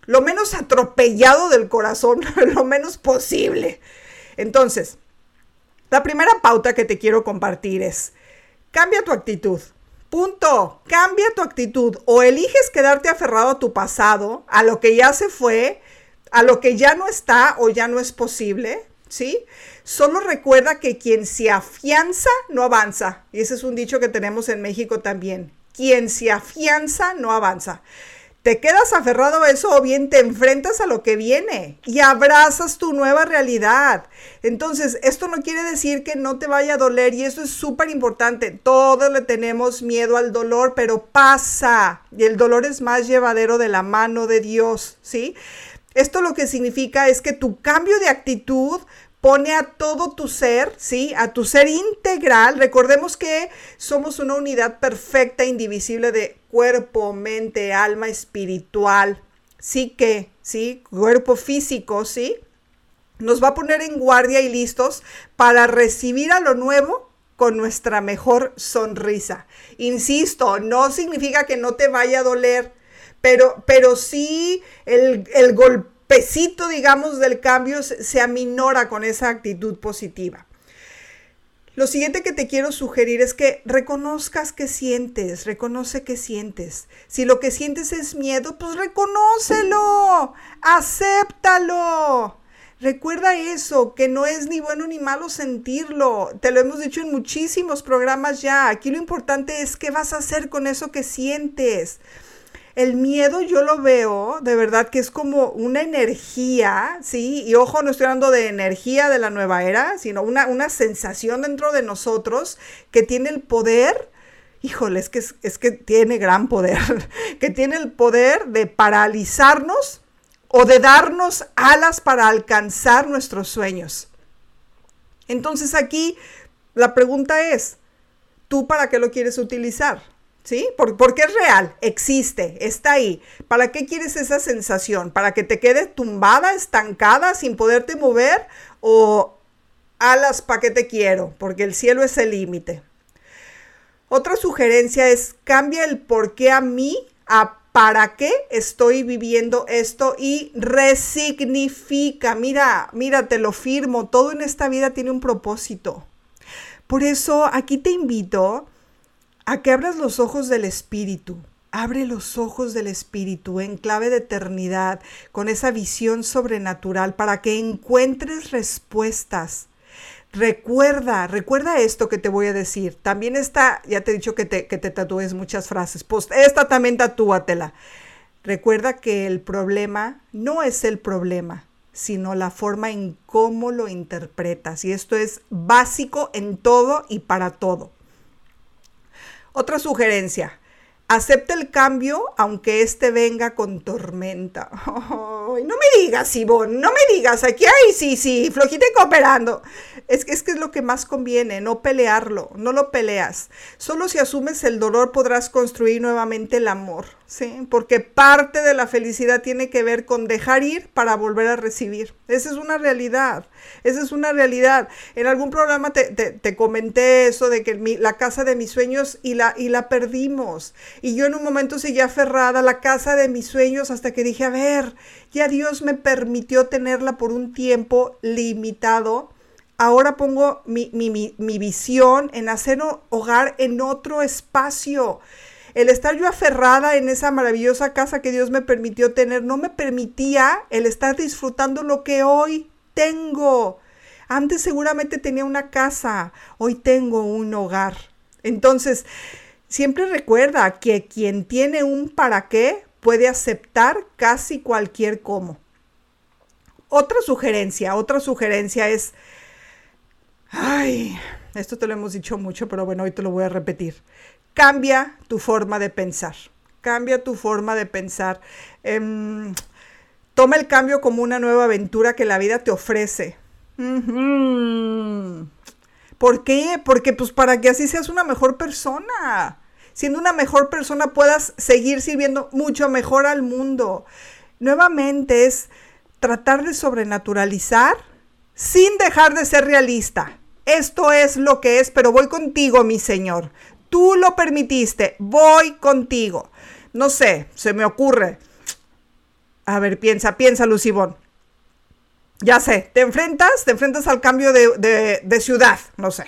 lo 0.07 0.21
menos 0.21 0.55
atropellado 0.55 1.49
del 1.49 1.69
corazón, 1.69 2.21
lo 2.55 2.65
menos 2.65 2.99
posible? 2.99 3.81
Entonces, 4.37 4.99
la 5.91 6.03
primera 6.03 6.33
pauta 6.41 6.75
que 6.75 6.85
te 6.85 6.99
quiero 6.99 7.25
compartir 7.25 7.83
es, 7.83 8.13
cambia 8.71 9.03
tu 9.03 9.13
actitud. 9.13 9.61
Punto. 10.09 10.83
Cambia 10.87 11.27
tu 11.35 11.43
actitud. 11.43 11.97
O 12.05 12.23
eliges 12.23 12.71
quedarte 12.73 13.09
aferrado 13.09 13.51
a 13.51 13.59
tu 13.59 13.73
pasado, 13.73 14.45
a 14.49 14.63
lo 14.63 14.81
que 14.81 14.97
ya 14.97 15.13
se 15.13 15.29
fue, 15.29 15.81
a 16.31 16.43
lo 16.43 16.61
que 16.61 16.77
ya 16.77 16.95
no 16.95 17.07
está 17.07 17.57
o 17.59 17.69
ya 17.69 17.89
no 17.89 18.01
es 18.01 18.13
posible, 18.13 18.85
¿sí? 19.09 19.45
Solo 19.85 20.21
recuerda 20.21 20.81
que 20.81 20.99
quien 20.99 21.27
se 21.27 21.51
afianza 21.51 22.31
no 22.49 22.63
avanza. 22.63 23.25
Y 23.33 23.41
ese 23.41 23.55
es 23.55 23.65
un 23.65 23.75
dicho 23.75 24.01
que 24.01 24.09
tenemos 24.09 24.49
en 24.49 24.63
México 24.63 25.01
también. 25.01 25.53
Quien 25.73 26.09
se 26.09 26.31
afianza 26.31 27.15
no 27.15 27.33
avanza 27.33 27.83
te 28.43 28.59
quedas 28.59 28.95
aferrado 28.95 29.43
a 29.43 29.51
eso 29.51 29.71
o 29.71 29.83
bien 29.83 30.09
te 30.09 30.19
enfrentas 30.19 30.81
a 30.81 30.87
lo 30.87 31.03
que 31.03 31.17
viene 31.17 31.79
y 31.85 32.01
abrazas 32.01 32.79
tu 32.79 32.95
nueva 32.95 33.27
realidad. 33.27 34.05
Entonces, 34.43 34.99
esto 35.03 35.29
no 35.29 35.43
quiere 35.43 35.63
decir 35.63 36.03
que 36.03 36.17
no 36.17 36.39
te 36.39 36.47
vaya 36.47 36.75
a 36.75 36.79
doler 36.79 37.13
y 37.13 37.25
eso 37.25 37.43
es 37.43 37.51
súper 37.51 37.91
importante. 37.91 38.51
Todos 38.51 39.13
le 39.13 39.21
tenemos 39.21 39.83
miedo 39.83 40.17
al 40.17 40.33
dolor, 40.33 40.73
pero 40.75 41.05
pasa 41.05 42.03
y 42.17 42.25
el 42.25 42.39
dolor 42.39 42.65
es 42.65 42.81
más 42.81 43.07
llevadero 43.07 43.59
de 43.59 43.69
la 43.69 43.83
mano 43.83 44.27
de 44.27 44.41
Dios, 44.41 44.97
¿sí? 45.03 45.35
Esto 45.95 46.23
lo 46.23 46.35
que 46.35 46.47
significa 46.47 47.09
es 47.09 47.21
que 47.21 47.33
tu 47.33 47.61
cambio 47.61 47.99
de 47.99 48.09
actitud 48.09 48.81
pone 49.21 49.55
a 49.55 49.65
todo 49.65 50.13
tu 50.13 50.29
ser, 50.29 50.73
¿sí? 50.77 51.13
A 51.17 51.33
tu 51.33 51.45
ser 51.45 51.69
integral. 51.69 52.59
Recordemos 52.59 53.17
que 53.17 53.51
somos 53.77 54.19
una 54.19 54.35
unidad 54.35 54.81
perfecta, 54.81 55.45
indivisible 55.45 56.13
de 56.13 56.39
cuerpo, 56.51 57.13
mente, 57.13 57.73
alma, 57.73 58.09
espiritual, 58.09 59.23
sí 59.59 59.91
que, 59.91 60.31
¿sí? 60.43 60.83
Cuerpo 60.89 61.37
físico, 61.37 62.05
¿sí? 62.05 62.37
Nos 63.19 63.43
va 63.43 63.49
a 63.49 63.55
poner 63.55 63.83
en 63.83 63.99
guardia 63.99 64.41
y 64.41 64.49
listos 64.49 65.03
para 65.37 65.67
recibir 65.67 66.33
a 66.33 66.41
lo 66.41 66.55
nuevo 66.55 67.11
con 67.37 67.57
nuestra 67.57 68.01
mejor 68.01 68.55
sonrisa. 68.57 69.47
Insisto, 69.77 70.61
no 70.61 70.91
significa 70.91 71.45
que 71.45 71.59
no 71.59 71.75
te 71.75 71.89
vaya 71.89 72.21
a 72.21 72.23
doler, 72.23 72.73
pero, 73.21 73.63
pero 73.67 73.97
sí 73.97 74.63
el, 74.87 75.29
el 75.35 75.55
golpe 75.55 76.00
pesito, 76.11 76.67
digamos, 76.67 77.21
del 77.21 77.39
cambio 77.39 77.85
se 77.85 78.21
aminora 78.21 78.89
con 78.89 79.05
esa 79.05 79.29
actitud 79.29 79.79
positiva. 79.79 80.45
Lo 81.77 81.87
siguiente 81.87 82.25
que 82.25 82.33
te 82.33 82.49
quiero 82.49 82.73
sugerir 82.73 83.21
es 83.21 83.33
que 83.33 83.63
reconozcas 83.65 84.53
que 84.53 84.67
sientes, 84.67 85.47
reconoce 85.47 86.03
que 86.03 86.17
sientes. 86.17 86.89
Si 87.07 87.25
lo 87.25 87.39
que 87.39 87.53
sientes 87.53 87.93
es 87.93 88.17
miedo, 88.17 88.59
pues 88.59 88.75
reconócelo, 88.75 90.35
acéptalo. 90.63 92.37
Recuerda 92.81 93.37
eso, 93.37 93.95
que 93.95 94.09
no 94.09 94.27
es 94.27 94.49
ni 94.49 94.59
bueno 94.59 94.89
ni 94.89 94.99
malo 94.99 95.29
sentirlo. 95.29 96.33
Te 96.41 96.51
lo 96.51 96.59
hemos 96.59 96.81
dicho 96.81 97.03
en 97.03 97.13
muchísimos 97.13 97.85
programas 97.85 98.43
ya. 98.43 98.69
Aquí 98.69 98.91
lo 98.91 98.99
importante 98.99 99.63
es 99.63 99.77
qué 99.77 99.93
vas 99.93 100.13
a 100.13 100.19
hacer 100.19 100.49
con 100.49 100.67
eso 100.67 100.91
que 100.91 101.05
sientes. 101.05 102.01
El 102.75 102.95
miedo 102.95 103.41
yo 103.41 103.63
lo 103.63 103.83
veo 103.83 104.39
de 104.43 104.55
verdad 104.55 104.89
que 104.89 105.01
es 105.01 105.11
como 105.11 105.51
una 105.51 105.83
energía, 105.83 106.99
¿sí? 107.03 107.43
Y 107.45 107.55
ojo, 107.57 107.83
no 107.83 107.91
estoy 107.91 108.05
hablando 108.05 108.31
de 108.31 108.49
energía 108.49 109.09
de 109.09 109.19
la 109.19 109.31
nueva 109.31 109.65
era, 109.65 109.99
sino 109.99 110.23
una, 110.23 110.47
una 110.47 110.69
sensación 110.69 111.43
dentro 111.43 111.73
de 111.73 111.83
nosotros 111.83 112.59
que 112.91 113.03
tiene 113.03 113.29
el 113.31 113.41
poder, 113.41 114.11
híjole, 114.63 115.01
es 115.01 115.09
que, 115.09 115.19
es 115.19 115.59
que 115.59 115.73
tiene 115.73 116.19
gran 116.19 116.49
poder, 116.49 116.79
que 117.41 117.51
tiene 117.51 117.77
el 117.77 117.91
poder 117.91 118.47
de 118.47 118.67
paralizarnos 118.67 120.01
o 120.49 120.65
de 120.65 120.79
darnos 120.79 121.47
alas 121.57 122.01
para 122.01 122.29
alcanzar 122.29 123.09
nuestros 123.09 123.49
sueños. 123.49 124.09
Entonces 125.27 125.75
aquí 125.75 126.17
la 126.75 126.95
pregunta 126.95 127.51
es, 127.51 127.79
¿tú 128.49 128.67
para 128.67 128.89
qué 128.89 128.99
lo 128.99 129.11
quieres 129.11 129.39
utilizar? 129.39 130.03
¿Sí? 130.43 130.69
porque 130.77 131.23
es 131.23 131.35
real, 131.35 131.77
existe, 131.81 132.67
está 132.67 132.93
ahí. 132.93 133.23
¿Para 133.47 133.71
qué 133.71 133.87
quieres 133.87 134.17
esa 134.17 134.41
sensación? 134.41 135.11
¿Para 135.11 135.33
que 135.33 135.45
te 135.45 135.61
quedes 135.61 135.95
tumbada, 135.95 136.55
estancada, 136.55 137.35
sin 137.35 137.57
poderte 137.57 137.95
mover? 137.95 138.47
¿O 138.81 139.39
alas, 139.99 140.43
para 140.43 140.61
qué 140.61 140.71
te 140.71 140.87
quiero? 140.87 141.35
Porque 141.39 141.63
el 141.63 141.75
cielo 141.75 142.03
es 142.03 142.17
el 142.19 142.31
límite. 142.31 142.83
Otra 144.09 144.35
sugerencia 144.37 145.09
es 145.09 145.37
cambia 145.45 145.85
el 145.85 145.99
por 145.99 146.35
qué 146.35 146.51
a 146.51 146.61
mí 146.61 147.07
a 147.27 147.61
para 147.73 148.17
qué 148.17 148.33
estoy 148.51 149.03
viviendo 149.03 149.65
esto 149.69 150.17
y 150.19 150.51
resignifica. 150.55 152.35
Mira, 152.35 152.91
mira, 152.93 153.29
te 153.29 153.39
lo 153.39 153.53
firmo, 153.53 154.09
todo 154.09 154.33
en 154.33 154.41
esta 154.41 154.69
vida 154.69 154.91
tiene 154.91 155.11
un 155.11 155.21
propósito. 155.21 156.05
Por 156.87 157.05
eso 157.05 157.49
aquí 157.53 157.79
te 157.79 157.91
invito 157.91 158.67
a 159.51 159.63
que 159.63 159.73
abras 159.73 159.97
los 159.97 160.21
ojos 160.21 160.49
del 160.49 160.65
Espíritu. 160.65 161.37
Abre 161.73 162.07
los 162.07 162.39
ojos 162.39 162.73
del 162.73 162.87
Espíritu 162.87 163.59
en 163.59 163.79
clave 163.79 164.09
de 164.09 164.19
eternidad, 164.19 165.01
con 165.33 165.49
esa 165.49 165.73
visión 165.73 166.23
sobrenatural, 166.23 167.15
para 167.15 167.43
que 167.43 167.59
encuentres 167.59 168.53
respuestas. 168.53 169.67
Recuerda, 170.33 171.27
recuerda 171.27 171.81
esto 171.81 172.09
que 172.09 172.19
te 172.19 172.29
voy 172.29 172.47
a 172.47 172.53
decir. 172.53 172.95
También 173.03 173.35
está, 173.35 173.83
ya 173.89 174.03
te 174.03 174.13
he 174.13 174.15
dicho 174.15 174.37
que 174.37 174.45
te, 174.45 174.69
que 174.69 174.79
te 174.79 174.91
tatúes 174.91 175.35
muchas 175.35 175.67
frases. 175.67 176.05
Pues 176.05 176.29
esta 176.31 176.69
también 176.69 176.97
tatúatela. 176.97 177.75
Recuerda 178.45 178.99
que 178.99 179.27
el 179.27 179.41
problema 179.41 180.21
no 180.31 180.63
es 180.63 180.85
el 180.85 181.01
problema, 181.01 181.65
sino 181.93 182.37
la 182.37 182.53
forma 182.53 182.93
en 182.93 183.17
cómo 183.27 183.73
lo 183.73 183.89
interpretas. 183.89 184.85
Y 184.85 184.93
esto 184.93 185.17
es 185.17 185.41
básico 185.51 186.31
en 186.35 186.57
todo 186.57 187.05
y 187.09 187.19
para 187.19 187.51
todo. 187.51 187.91
Otra 189.53 189.79
sugerencia. 189.79 190.61
Acepta 191.09 191.55
el 191.55 191.71
cambio 191.71 192.27
aunque 192.39 192.83
éste 192.83 193.11
venga 193.11 193.57
con 193.57 193.81
tormenta. 193.81 194.71
no 194.87 195.59
me 195.59 196.01
digas, 196.01 196.37
Ivonne, 196.37 196.79
no 196.79 196.91
me 196.93 197.15
digas, 197.15 197.43
aquí 197.43 197.65
hay, 197.65 197.93
sí, 197.93 198.17
sí, 198.17 198.49
flojita 198.53 198.87
y 198.89 198.95
cooperando. 198.95 199.63
Es 200.07 200.25
que, 200.25 200.33
es 200.33 200.45
que 200.45 200.53
es 200.53 200.59
lo 200.59 200.71
que 200.71 200.83
más 200.83 201.07
conviene, 201.07 201.61
no 201.61 201.83
pelearlo, 201.83 202.51
no 202.55 202.73
lo 202.73 202.93
peleas. 202.93 203.51
Solo 203.77 204.09
si 204.09 204.19
asumes 204.19 204.63
el 204.63 204.79
dolor 204.79 205.11
podrás 205.11 205.51
construir 205.51 206.01
nuevamente 206.01 206.59
el 206.59 206.69
amor, 206.69 207.07
¿sí? 207.31 207.69
Porque 207.71 208.01
parte 208.01 208.61
de 208.61 208.75
la 208.75 208.89
felicidad 208.89 209.41
tiene 209.41 209.71
que 209.71 209.85
ver 209.85 210.05
con 210.05 210.27
dejar 210.27 210.65
ir 210.65 210.89
para 210.89 211.15
volver 211.15 211.47
a 211.47 211.55
recibir. 211.55 212.13
Esa 212.27 212.51
es 212.51 212.57
una 212.57 212.77
realidad, 212.77 213.47
esa 213.85 214.03
es 214.03 214.11
una 214.11 214.33
realidad. 214.33 214.89
En 215.15 215.29
algún 215.29 215.51
programa 215.51 215.93
te, 215.93 216.57
comenté 216.57 217.29
eso 217.29 217.49
de 217.49 217.63
que 217.63 217.75
la 218.01 218.15
casa 218.15 218.43
de 218.43 218.57
mis 218.57 218.73
sueños 218.73 219.21
y 219.23 219.35
la, 219.35 219.55
y 219.57 219.69
la 219.69 219.89
perdimos. 219.89 220.75
Y 221.03 221.15
yo 221.15 221.25
en 221.25 221.37
un 221.37 221.45
momento 221.45 221.79
seguía 221.79 222.07
aferrada 222.07 222.59
a 222.59 222.63
la 222.63 222.81
casa 222.81 223.15
de 223.15 223.29
mis 223.29 223.47
sueños 223.47 223.93
hasta 223.93 224.11
que 224.11 224.25
dije, 224.25 224.43
a 224.43 224.51
ver, 224.51 224.97
ya 225.31 225.47
Dios 225.47 225.83
me 225.83 225.95
permitió 225.95 226.67
tenerla 226.67 227.17
por 227.17 227.33
un 227.33 227.55
tiempo 227.55 228.19
limitado. 228.23 229.31
Ahora 229.79 230.17
pongo 230.17 230.63
mi, 230.67 230.91
mi 230.93 231.59
visión 231.59 232.29
en 232.35 232.49
hacer 232.49 232.81
hogar 233.09 233.55
en 233.59 233.81
otro 233.81 234.21
espacio. 234.21 235.21
El 235.75 235.89
estar 235.89 236.17
yo 236.17 236.27
aferrada 236.27 236.97
en 236.97 237.09
esa 237.09 237.31
maravillosa 237.31 237.93
casa 237.93 238.23
que 238.23 238.33
Dios 238.33 238.51
me 238.51 238.63
permitió 238.63 239.15
tener 239.15 239.43
no 239.43 239.57
me 239.57 239.71
permitía 239.71 240.65
el 240.71 240.87
estar 240.87 241.17
disfrutando 241.17 241.83
lo 241.83 242.05
que 242.05 242.23
hoy 242.23 242.71
tengo. 242.95 243.79
Antes 244.29 244.63
seguramente 244.63 245.19
tenía 245.19 245.45
una 245.45 245.71
casa, 245.71 246.33
hoy 246.59 246.75
tengo 246.75 247.25
un 247.25 247.53
hogar. 247.55 247.97
Entonces, 248.43 249.05
Siempre 249.71 250.07
recuerda 250.07 250.81
que 250.81 251.07
quien 251.07 251.45
tiene 251.45 251.85
un 251.85 252.09
para 252.09 252.49
qué 252.49 252.85
puede 252.99 253.29
aceptar 253.29 253.99
casi 254.17 254.63
cualquier 254.63 255.21
cómo. 255.21 255.59
Otra 256.89 257.19
sugerencia, 257.25 257.95
otra 257.95 258.19
sugerencia 258.19 258.89
es, 258.89 259.15
ay, 260.51 261.17
esto 261.55 261.79
te 261.79 261.87
lo 261.87 261.93
hemos 261.93 262.15
dicho 262.15 262.37
mucho, 262.37 262.69
pero 262.69 262.85
bueno, 262.85 263.05
hoy 263.05 263.13
te 263.13 263.23
lo 263.23 263.31
voy 263.31 263.45
a 263.45 263.49
repetir. 263.49 263.95
Cambia 264.55 265.19
tu 265.29 265.39
forma 265.39 265.79
de 265.79 265.91
pensar. 265.91 266.35
Cambia 266.81 267.23
tu 267.23 267.35
forma 267.35 267.75
de 267.75 267.87
pensar. 267.87 268.41
Em, 268.83 269.55
toma 270.35 270.57
el 270.57 270.67
cambio 270.67 271.01
como 271.01 271.23
una 271.23 271.39
nueva 271.39 271.65
aventura 271.65 272.15
que 272.15 272.25
la 272.25 272.39
vida 272.39 272.61
te 272.61 272.71
ofrece. 272.71 273.37
¿Por 276.19 276.45
qué? 276.45 276.81
Porque 276.85 277.13
pues 277.13 277.33
para 277.33 277.61
que 277.61 277.71
así 277.71 277.89
seas 277.89 278.09
una 278.09 278.25
mejor 278.25 278.57
persona. 278.57 279.59
Siendo 279.93 280.19
una 280.19 280.33
mejor 280.33 280.69
persona 280.69 281.13
puedas 281.13 281.55
seguir 281.57 282.03
sirviendo 282.03 282.49
mucho 282.53 282.89
mejor 282.89 283.27
al 283.27 283.43
mundo. 283.43 284.05
Nuevamente 284.59 285.47
es 285.47 285.71
tratar 286.21 286.65
de 286.65 286.75
sobrenaturalizar 286.75 287.97
sin 288.55 288.99
dejar 288.99 289.35
de 289.35 289.47
ser 289.47 289.65
realista. 289.65 290.39
Esto 290.67 291.13
es 291.13 291.37
lo 291.37 291.61
que 291.61 291.81
es, 291.81 291.91
pero 291.91 292.13
voy 292.13 292.29
contigo, 292.29 292.85
mi 292.85 292.99
Señor. 292.99 293.51
Tú 293.91 294.15
lo 294.15 294.37
permitiste, 294.37 295.17
voy 295.19 295.73
contigo. 295.73 296.51
No 296.93 297.11
sé, 297.11 297.49
se 297.55 297.75
me 297.75 297.85
ocurre. 297.85 298.39
A 299.67 299.79
ver, 299.79 299.99
piensa, 299.99 300.37
piensa, 300.37 300.65
Lucibón. 300.65 301.17
Ya 302.41 302.59
sé, 302.59 302.91
te 302.95 303.03
enfrentas, 303.03 303.65
te 303.65 303.73
enfrentas 303.73 304.07
al 304.07 304.21
cambio 304.21 304.53
de, 304.53 305.41
ciudad, 305.41 305.79
no 305.97 306.11
sé. 306.11 306.25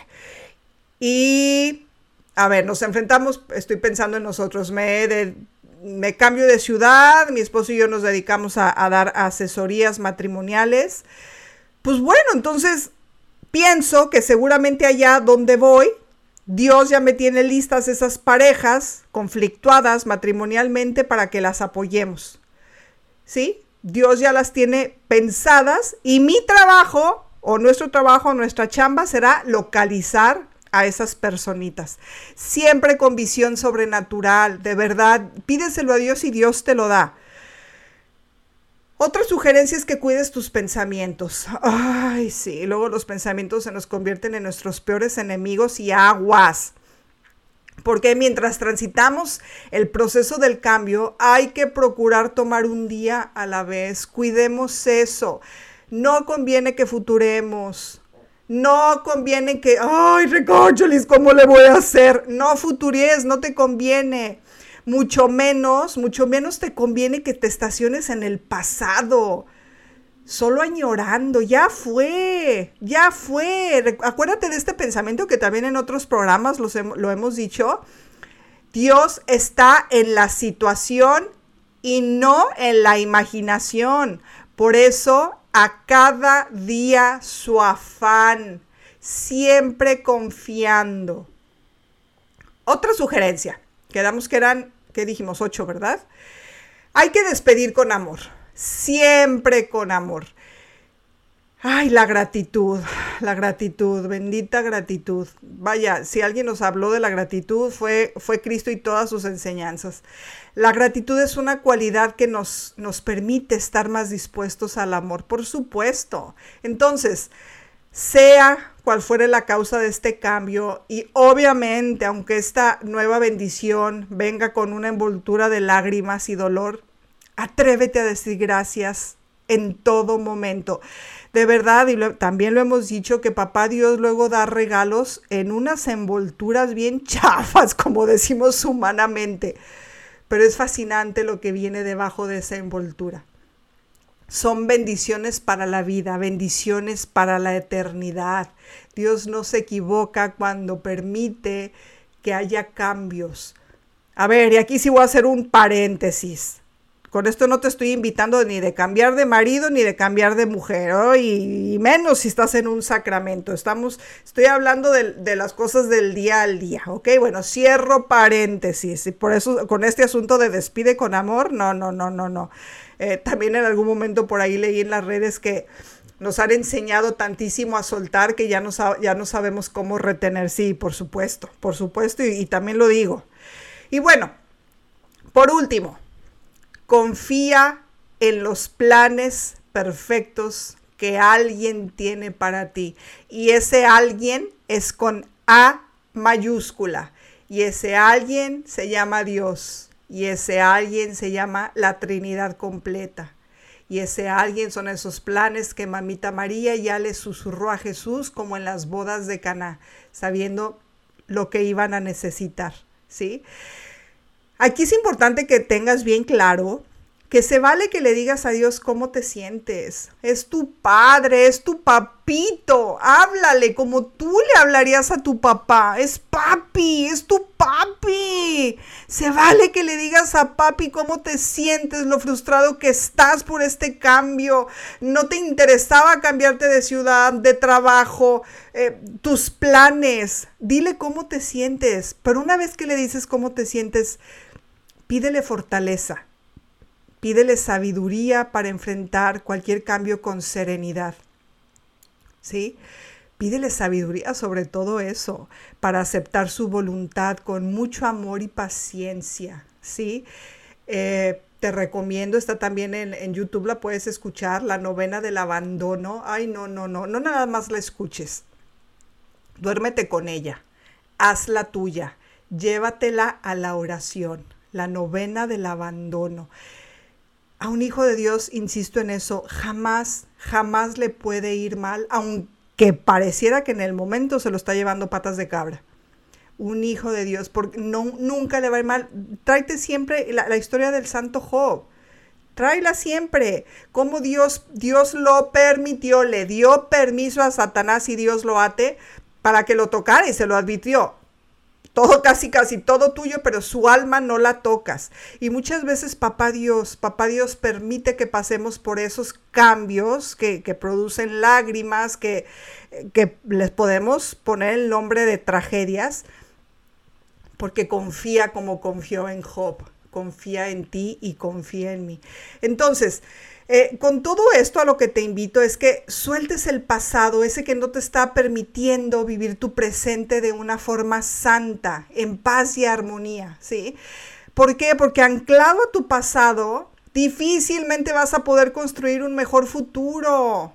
Y, 1.01 1.87
a 2.35 2.49
ver, 2.49 2.67
nos 2.67 2.83
enfrentamos, 2.83 3.43
estoy 3.55 3.77
pensando 3.77 4.19
en 4.19 4.23
nosotros, 4.23 4.71
me, 4.71 5.35
me 5.83 6.17
cambio 6.17 6.47
de 6.47 6.59
ciudad, 6.59 7.31
mi 7.31 7.41
esposo 7.41 7.73
y 7.73 7.79
yo 7.79 7.89
nos 7.89 8.03
dedicamos 8.03 8.59
a 8.59 8.75
dar 8.91 9.13
asesorías 9.17 9.99
matrimoniales. 9.99 11.05
Pues 11.81 11.99
bueno, 12.01 12.31
entonces 12.35 12.91
pienso 13.51 14.11
que 14.11 14.23
seguramente 14.23 14.87
allá 14.87 15.21
donde 15.21 15.57
voy, 15.57 15.91
Dios 16.47 16.89
ya 16.89 17.01
me 17.01 17.13
tiene 17.13 17.43
listas 17.45 17.89
esas 17.89 18.19
parejas 18.19 19.05
conflictuadas 19.13 20.07
matrimonialmente 20.07 21.05
para 21.05 21.31
que 21.31 21.41
las 21.41 21.61
apoyemos. 21.61 22.41
¿Sí? 23.25 23.63
Dios 23.83 24.21
ya 24.21 24.33
las 24.33 24.53
tiene 24.53 24.99
pensadas 25.09 25.97
y 26.03 26.21
mi 26.21 26.45
trabajo 26.47 27.25
o 27.41 27.59
nuestro 27.59 27.91
trabajo, 27.91 28.35
nuestra 28.35 28.69
chamba 28.69 29.07
será 29.07 29.43
localizar 29.47 30.47
a 30.71 30.87
esas 30.87 31.15
personitas. 31.15 31.99
Siempre 32.35 32.97
con 32.97 33.15
visión 33.17 33.57
sobrenatural, 33.57 34.63
de 34.63 34.75
verdad, 34.75 35.31
pídeselo 35.45 35.93
a 35.93 35.97
Dios 35.97 36.25
y 36.25 36.31
Dios 36.31 36.65
te 36.65 36.75
lo 36.75 36.89
da. 36.89 37.15
Otra 39.05 39.25
sugerencia 39.25 39.77
es 39.77 39.85
que 39.85 39.99
cuides 39.99 40.31
tus 40.31 40.49
pensamientos. 40.49 41.49
Ay, 41.61 42.31
sí, 42.31 42.67
luego 42.67 42.89
los 42.89 43.05
pensamientos 43.05 43.65
se 43.65 43.73
nos 43.73 43.89
convierten 43.89 44.37
en 44.37 44.45
nuestros 44.45 44.81
peores 44.81 45.19
enemigos 45.19 45.81
y 45.81 45.91
aguas. 45.91 46.75
Porque 47.83 48.15
mientras 48.15 48.59
transitamos 48.59 49.41
el 49.73 49.89
proceso 49.89 50.39
del 50.39 50.61
cambio, 50.61 51.17
hay 51.19 51.49
que 51.49 51.67
procurar 51.67 52.29
tomar 52.29 52.67
un 52.67 52.87
día 52.87 53.23
a 53.35 53.45
la 53.47 53.65
vez. 53.65 54.07
Cuidemos 54.07 54.87
eso. 54.87 55.41
No 55.91 56.25
conviene 56.25 56.77
que 56.77 56.87
futuremos. 56.87 58.03
No 58.47 59.03
conviene 59.03 59.61
que, 59.61 59.79
ay, 59.81 60.27
recócholis, 60.27 61.07
¿cómo 61.07 61.33
le 61.33 61.45
voy 61.45 61.65
a 61.65 61.75
hacer? 61.75 62.27
No 62.29 62.57
futuries, 62.57 63.25
no 63.25 63.41
te 63.41 63.53
conviene 63.53 64.42
mucho 64.85 65.29
menos, 65.29 65.97
mucho 65.97 66.27
menos 66.27 66.59
te 66.59 66.75
conviene 66.75 67.23
que 67.23 67.35
te 67.35 67.47
estaciones 67.47 68.11
en 68.11 68.23
el 68.23 68.39
pasado. 68.39 69.47
Solo 70.25 70.63
añorando, 70.63 71.43
ya 71.43 71.69
fue, 71.69 72.73
ya 72.81 73.11
fue. 73.11 73.99
Acuérdate 74.03 74.49
de 74.49 74.57
este 74.57 74.75
pensamiento 74.75 75.27
que 75.27 75.37
también 75.37 75.65
en 75.65 75.77
otros 75.77 76.07
programas 76.07 76.59
lo 76.59 77.11
hemos 77.11 77.37
dicho. 77.37 77.81
Dios 78.73 79.21
está 79.27 79.87
en 79.91 80.15
la 80.15 80.29
situación 80.29 81.29
y 81.83 82.01
no 82.01 82.47
en 82.57 82.83
la 82.83 82.99
imaginación. 82.99 84.23
Por 84.57 84.77
eso, 84.77 85.35
a 85.53 85.85
cada 85.87 86.49
día 86.51 87.21
su 87.21 87.61
afán, 87.61 88.63
siempre 89.01 90.03
confiando. 90.03 91.27
Otra 92.65 92.95
sugerencia. 92.95 93.61
Quedamos 93.91 94.29
que 94.29 94.37
eran, 94.37 94.72
¿qué 94.93 95.07
dijimos? 95.07 95.41
Ocho, 95.41 95.67
¿verdad? 95.67 96.01
Hay 96.93 97.11
que 97.11 97.23
despedir 97.23 97.73
con 97.73 97.93
amor, 97.93 98.21
siempre 98.55 99.69
con 99.69 99.91
amor. 99.91 100.27
Ay, 101.65 101.91
la 101.91 102.07
gratitud, 102.07 102.81
la 103.21 103.35
gratitud, 103.35 104.09
bendita 104.09 104.63
gratitud. 104.63 105.29
Vaya, 105.43 106.05
si 106.05 106.21
alguien 106.21 106.47
nos 106.47 106.61
habló 106.61 106.91
de 106.91 106.99
la 106.99 107.09
gratitud 107.09 107.71
fue, 107.71 108.13
fue 108.17 108.41
Cristo 108.41 108.73
y 108.73 108.77
todas 108.77 109.09
sus 109.09 109.25
enseñanzas. 109.25 110.03
La 110.57 110.73
gratitud 110.73 111.21
es 111.21 111.37
una 111.37 111.63
cualidad 111.63 112.17
que 112.17 112.27
nos, 112.27 112.75
nos 112.77 113.01
permite 113.01 113.55
estar 113.55 113.89
más 113.89 114.11
dispuestos 114.11 114.77
al 114.77 114.93
amor, 114.93 115.25
por 115.25 115.47
supuesto. 115.47 116.35
Entonces, 116.65 117.31
sea 117.93 118.72
cual 118.85 119.03
fuere 119.03 119.29
la 119.29 119.45
causa 119.45 119.79
de 119.79 119.89
este 119.89 120.19
cambio 120.19 120.85
y 120.89 121.07
obviamente 121.13 122.05
aunque 122.05 122.37
esta 122.37 122.79
nueva 122.83 123.19
bendición 123.19 124.07
venga 124.11 124.53
con 124.53 124.73
una 124.73 124.89
envoltura 124.89 125.49
de 125.49 125.61
lágrimas 125.61 126.29
y 126.29 126.35
dolor, 126.35 126.83
atrévete 127.37 128.01
a 128.01 128.05
decir 128.05 128.39
gracias 128.39 129.17
en 129.49 129.75
todo 129.75 130.19
momento. 130.19 130.81
De 131.33 131.47
verdad, 131.47 131.89
y 131.89 131.97
también 132.15 132.55
lo 132.55 132.61
hemos 132.61 132.89
dicho, 132.89 133.21
que 133.21 133.31
papá 133.31 133.69
Dios 133.69 133.99
luego 133.99 134.29
da 134.29 134.47
regalos 134.47 135.23
en 135.31 135.53
unas 135.53 135.89
envolturas 135.89 136.75
bien 136.75 137.03
chafas, 137.05 137.75
como 137.75 138.07
decimos 138.07 138.65
humanamente. 138.65 139.57
Pero 140.29 140.45
es 140.45 140.57
fascinante 140.57 141.25
lo 141.25 141.41
que 141.41 141.53
viene 141.53 141.83
debajo 141.83 142.27
de 142.27 142.39
esa 142.39 142.57
envoltura 142.57 143.25
son 144.33 144.67
bendiciones 144.67 145.41
para 145.41 145.67
la 145.67 145.83
vida, 145.83 146.17
bendiciones 146.17 147.05
para 147.05 147.39
la 147.39 147.55
eternidad. 147.55 148.49
Dios 148.97 149.27
no 149.27 149.45
se 149.45 149.59
equivoca 149.59 150.33
cuando 150.33 150.81
permite 150.81 151.75
que 152.23 152.33
haya 152.33 152.69
cambios. 152.69 153.55
A 154.15 154.27
ver, 154.29 154.55
y 154.55 154.57
aquí 154.57 154.79
sí 154.79 154.89
voy 154.89 155.03
a 155.03 155.05
hacer 155.05 155.27
un 155.27 155.51
paréntesis. 155.51 156.63
Con 157.11 157.27
esto 157.27 157.47
no 157.47 157.61
te 157.61 157.69
estoy 157.69 157.93
invitando 157.93 158.43
ni 158.47 158.59
de 158.59 158.73
cambiar 158.73 159.17
de 159.17 159.27
marido 159.27 159.69
ni 159.69 159.83
de 159.83 159.97
cambiar 159.97 160.35
de 160.35 160.47
mujer, 160.47 160.95
y, 161.19 161.77
menos 161.79 162.21
si 162.21 162.29
estás 162.29 162.55
en 162.55 162.69
un 162.69 162.81
sacramento. 162.81 163.53
Estamos, 163.53 164.01
estoy 164.25 164.47
hablando 164.47 164.91
de, 164.91 165.13
de, 165.13 165.37
las 165.37 165.53
cosas 165.53 165.91
del 165.91 166.15
día 166.15 166.41
al 166.41 166.59
día, 166.59 166.85
¿ok? 166.87 167.07
Bueno, 167.19 167.43
cierro 167.43 168.09
paréntesis. 168.09 169.07
Y 169.07 169.13
por 169.13 169.35
eso, 169.35 169.67
con 169.67 169.85
este 169.85 170.05
asunto 170.05 170.39
de 170.39 170.49
despide 170.49 170.97
con 170.97 171.13
amor, 171.13 171.53
no, 171.53 171.75
no, 171.75 171.93
no, 171.93 172.11
no, 172.11 172.31
no. 172.31 172.49
Eh, 173.03 173.17
también 173.17 173.57
en 173.57 173.65
algún 173.65 173.89
momento 173.89 174.29
por 174.29 174.41
ahí 174.41 174.57
leí 174.57 174.81
en 174.81 174.91
las 174.91 175.05
redes 175.05 175.41
que 175.41 175.67
nos 176.21 176.39
han 176.39 176.53
enseñado 176.53 177.15
tantísimo 177.15 177.77
a 177.77 177.83
soltar 177.83 178.37
que 178.37 178.47
ya 178.47 178.61
no, 178.61 178.71
ya 179.01 179.17
no 179.17 179.27
sabemos 179.27 179.69
cómo 179.69 179.99
retener. 179.99 180.51
Sí, 180.51 180.73
por 180.73 180.95
supuesto, 180.95 181.51
por 181.59 181.75
supuesto, 181.75 182.23
y, 182.23 182.47
también 182.47 182.79
lo 182.79 182.87
digo. 182.87 183.25
Y 183.91 183.99
bueno, 183.99 184.31
por 185.33 185.51
último, 185.51 185.99
confía 186.87 187.81
en 188.21 188.45
los 188.45 188.69
planes 188.69 189.57
perfectos 189.73 190.77
que 190.97 191.19
alguien 191.19 191.91
tiene 191.91 192.31
para 192.31 192.69
ti. 192.69 192.95
Y 193.29 193.51
ese 193.51 193.85
alguien 193.85 194.49
es 194.69 194.93
con 194.93 195.27
A 195.49 195.83
mayúscula. 196.13 197.11
Y 197.49 197.63
ese 197.63 197.97
alguien 197.97 198.63
se 198.65 198.89
llama 198.89 199.25
Dios. 199.25 199.91
Y 200.13 200.27
ese 200.27 200.61
alguien 200.61 201.17
se 201.17 201.31
llama 201.31 201.73
la 201.75 201.99
Trinidad 201.99 202.59
completa. 202.59 203.33
Y 203.89 204.01
ese 204.01 204.29
alguien 204.29 204.71
son 204.71 204.87
esos 204.87 205.21
planes 205.21 205.73
que 205.73 205.87
mamita 205.87 206.33
María 206.33 206.77
ya 206.77 206.99
le 206.99 207.15
susurró 207.15 207.71
a 207.71 207.79
Jesús 207.79 208.31
como 208.31 208.59
en 208.59 208.67
las 208.67 208.91
bodas 208.91 209.27
de 209.27 209.41
Caná, 209.41 209.81
sabiendo 210.13 210.79
lo 211.29 211.49
que 211.49 211.63
iban 211.63 211.95
a 211.95 212.01
necesitar, 212.01 212.75
¿sí? 213.09 213.43
Aquí 214.59 214.83
es 214.83 214.93
importante 214.93 215.47
que 215.47 215.61
tengas 215.61 216.05
bien 216.05 216.25
claro 216.25 216.85
que 217.33 217.41
se 217.41 217.59
vale 217.59 217.89
que 217.89 218.03
le 218.03 218.13
digas 218.13 218.45
a 218.45 218.51
Dios 218.51 218.79
cómo 218.79 219.09
te 219.09 219.23
sientes. 219.23 220.11
Es 220.21 220.49
tu 220.51 220.75
padre, 220.75 221.47
es 221.47 221.65
tu 221.65 221.81
papito. 221.81 222.99
Háblale 223.01 223.75
como 223.75 224.05
tú 224.05 224.31
le 224.31 224.61
hablarías 224.61 225.11
a 225.11 225.23
tu 225.23 225.41
papá. 225.41 225.99
Es 225.99 226.19
papi, 226.19 227.07
es 227.07 227.27
tu 227.27 227.47
papi. 227.57 228.79
Se 229.09 229.31
vale 229.31 229.73
que 229.73 229.83
le 229.83 229.97
digas 229.97 230.35
a 230.35 230.57
papi 230.57 230.91
cómo 230.91 231.23
te 231.23 231.39
sientes, 231.39 232.05
lo 232.05 232.21
frustrado 232.21 232.79
que 232.79 232.91
estás 232.91 233.45
por 233.45 233.63
este 233.63 233.99
cambio. 233.99 234.67
No 235.01 235.27
te 235.29 235.37
interesaba 235.37 236.21
cambiarte 236.21 236.69
de 236.69 236.83
ciudad, 236.83 237.33
de 237.33 237.55
trabajo, 237.55 238.43
eh, 238.75 239.01
tus 239.23 239.49
planes. 239.49 240.49
Dile 240.59 240.99
cómo 240.99 241.29
te 241.29 241.41
sientes. 241.41 242.15
Pero 242.23 242.43
una 242.43 242.59
vez 242.59 242.77
que 242.77 242.87
le 242.87 242.95
dices 242.95 243.27
cómo 243.27 243.53
te 243.53 243.65
sientes, 243.65 244.19
pídele 245.07 245.41
fortaleza 245.41 246.27
Pídele 247.23 247.57
sabiduría 247.57 248.51
para 248.51 248.69
enfrentar 248.69 249.45
cualquier 249.45 249.85
cambio 249.85 250.21
con 250.21 250.43
serenidad. 250.43 251.15
¿Sí? 252.41 252.77
Pídele 253.39 253.71
sabiduría 253.71 254.35
sobre 254.35 254.65
todo 254.65 254.99
eso, 254.99 255.49
para 255.79 256.01
aceptar 256.01 256.51
su 256.51 256.67
voluntad 256.67 257.37
con 257.37 257.73
mucho 257.73 258.07
amor 258.07 258.43
y 258.43 258.49
paciencia. 258.49 259.65
¿Sí? 259.81 260.25
Eh, 260.89 261.41
te 261.61 261.71
recomiendo, 261.71 262.37
está 262.37 262.59
también 262.59 262.93
en, 262.93 263.15
en, 263.15 263.35
YouTube, 263.35 263.67
la 263.67 263.79
puedes 263.79 264.09
escuchar, 264.09 264.65
la 264.65 264.79
novena 264.79 265.21
del 265.21 265.39
abandono. 265.39 266.25
Ay, 266.27 266.49
no, 266.49 266.67
no, 266.67 266.89
no, 266.89 267.07
no 267.07 267.21
nada 267.21 267.47
más 267.47 267.71
la 267.71 267.79
escuches. 267.79 268.43
duérmete 269.59 270.09
con 270.09 270.27
ella, 270.27 270.65
hazla 271.19 271.71
tuya, 271.71 272.17
llévatela 272.51 273.29
a 273.29 273.55
la 273.55 273.77
oración, 273.77 274.45
la 274.73 274.89
novena 274.89 275.47
del 275.47 275.67
abandono. 275.67 276.49
A 277.63 277.69
un 277.69 277.81
hijo 277.81 278.03
de 278.03 278.17
Dios, 278.17 278.49
insisto 278.53 278.99
en 278.99 279.09
eso, 279.09 279.45
jamás, 279.47 280.27
jamás 280.37 280.99
le 280.99 281.11
puede 281.11 281.55
ir 281.55 281.77
mal, 281.77 282.09
aunque 282.11 282.93
pareciera 282.93 283.63
que 283.63 283.71
en 283.71 283.81
el 283.81 283.93
momento 283.93 284.41
se 284.41 284.51
lo 284.51 284.57
está 284.57 284.75
llevando 284.75 285.09
patas 285.11 285.37
de 285.37 285.47
cabra 285.47 285.85
un 286.59 286.83
hijo 286.83 287.13
de 287.13 287.25
Dios, 287.25 287.49
porque 287.49 287.79
no, 287.79 288.05
nunca 288.19 288.59
le 288.59 288.69
va 288.69 288.79
a 288.79 288.81
ir 288.81 288.85
mal. 288.85 289.09
Tráete 289.45 289.79
siempre 289.79 290.33
la, 290.33 290.57
historia 290.57 290.91
del 290.91 291.07
santo 291.07 291.41
Job. 291.41 291.85
Tráela 292.55 292.95
siempre. 292.95 293.65
Como 293.93 294.19
Dios, 294.19 294.67
Dios 294.73 295.15
lo 295.15 295.53
permitió, 295.53 296.25
le 296.25 296.47
dio 296.47 296.89
permiso 296.89 297.43
a 297.43 297.53
Satanás 297.53 298.09
y 298.09 298.17
Dios 298.17 298.45
lo 298.45 298.61
ate 298.61 298.99
para 299.41 299.65
que 299.65 299.77
lo 299.77 299.89
tocara 299.89 300.29
y 300.29 300.33
se 300.33 300.47
lo 300.47 300.57
advirtió. 300.57 301.15
Todo 301.93 302.23
casi, 302.23 302.51
casi 302.51 302.79
todo 302.79 303.13
tuyo, 303.13 303.43
pero 303.43 303.61
su 303.61 303.89
alma 303.89 304.21
no 304.21 304.39
la 304.39 304.63
tocas. 304.63 305.11
Y 305.41 305.51
muchas 305.51 305.85
veces 305.85 306.17
papá 306.17 306.51
Dios, 306.51 306.97
papá 306.97 307.27
Dios 307.27 307.55
permite 307.57 308.17
que 308.17 308.27
pasemos 308.27 308.79
por 308.79 308.99
esos 308.99 309.35
cambios 309.51 310.35
que, 310.35 310.63
que 310.63 310.75
producen 310.75 311.43
lágrimas, 311.43 312.17
que, 312.17 312.47
que 313.13 313.37
les 313.47 313.71
podemos 313.71 314.35
poner 314.35 314.75
el 314.75 314.89
nombre 314.89 315.27
de 315.27 315.37
tragedias 315.39 316.25
porque 317.63 317.87
confía 317.87 318.49
como 318.49 318.81
confió 318.81 319.29
en 319.29 319.43
Job, 319.43 319.77
confía 320.11 320.71
en 320.71 320.85
ti 320.85 321.19
y 321.21 321.35
confía 321.35 321.93
en 321.93 322.07
mí. 322.07 322.21
Entonces, 322.61 323.23
eh, 323.69 323.97
con 323.99 324.23
todo 324.23 324.43
esto 324.55 324.81
a 324.81 324.85
lo 324.85 324.97
que 324.97 325.09
te 325.09 325.21
invito 325.21 325.63
es 325.63 325.77
que 325.77 326.05
sueltes 326.09 326.67
el 326.67 326.83
pasado, 326.83 327.45
ese 327.45 327.65
que 327.65 327.75
no 327.75 327.91
te 327.91 327.99
está 327.99 328.35
permitiendo 328.35 329.25
vivir 329.25 329.59
tu 329.59 329.75
presente 329.75 330.41
de 330.41 330.53
una 330.53 330.79
forma 330.79 331.23
santa, 331.23 332.07
en 332.11 332.39
paz 332.39 332.77
y 332.77 332.85
armonía, 332.85 333.57
¿sí? 333.61 333.97
¿Por 334.55 334.77
qué? 334.77 334.95
Porque 334.97 335.23
anclado 335.23 335.85
a 335.85 335.91
tu 335.93 336.09
pasado, 336.09 336.91
difícilmente 337.15 338.13
vas 338.13 338.35
a 338.35 338.45
poder 338.45 338.73
construir 338.73 339.23
un 339.23 339.35
mejor 339.35 339.67
futuro. 339.67 340.73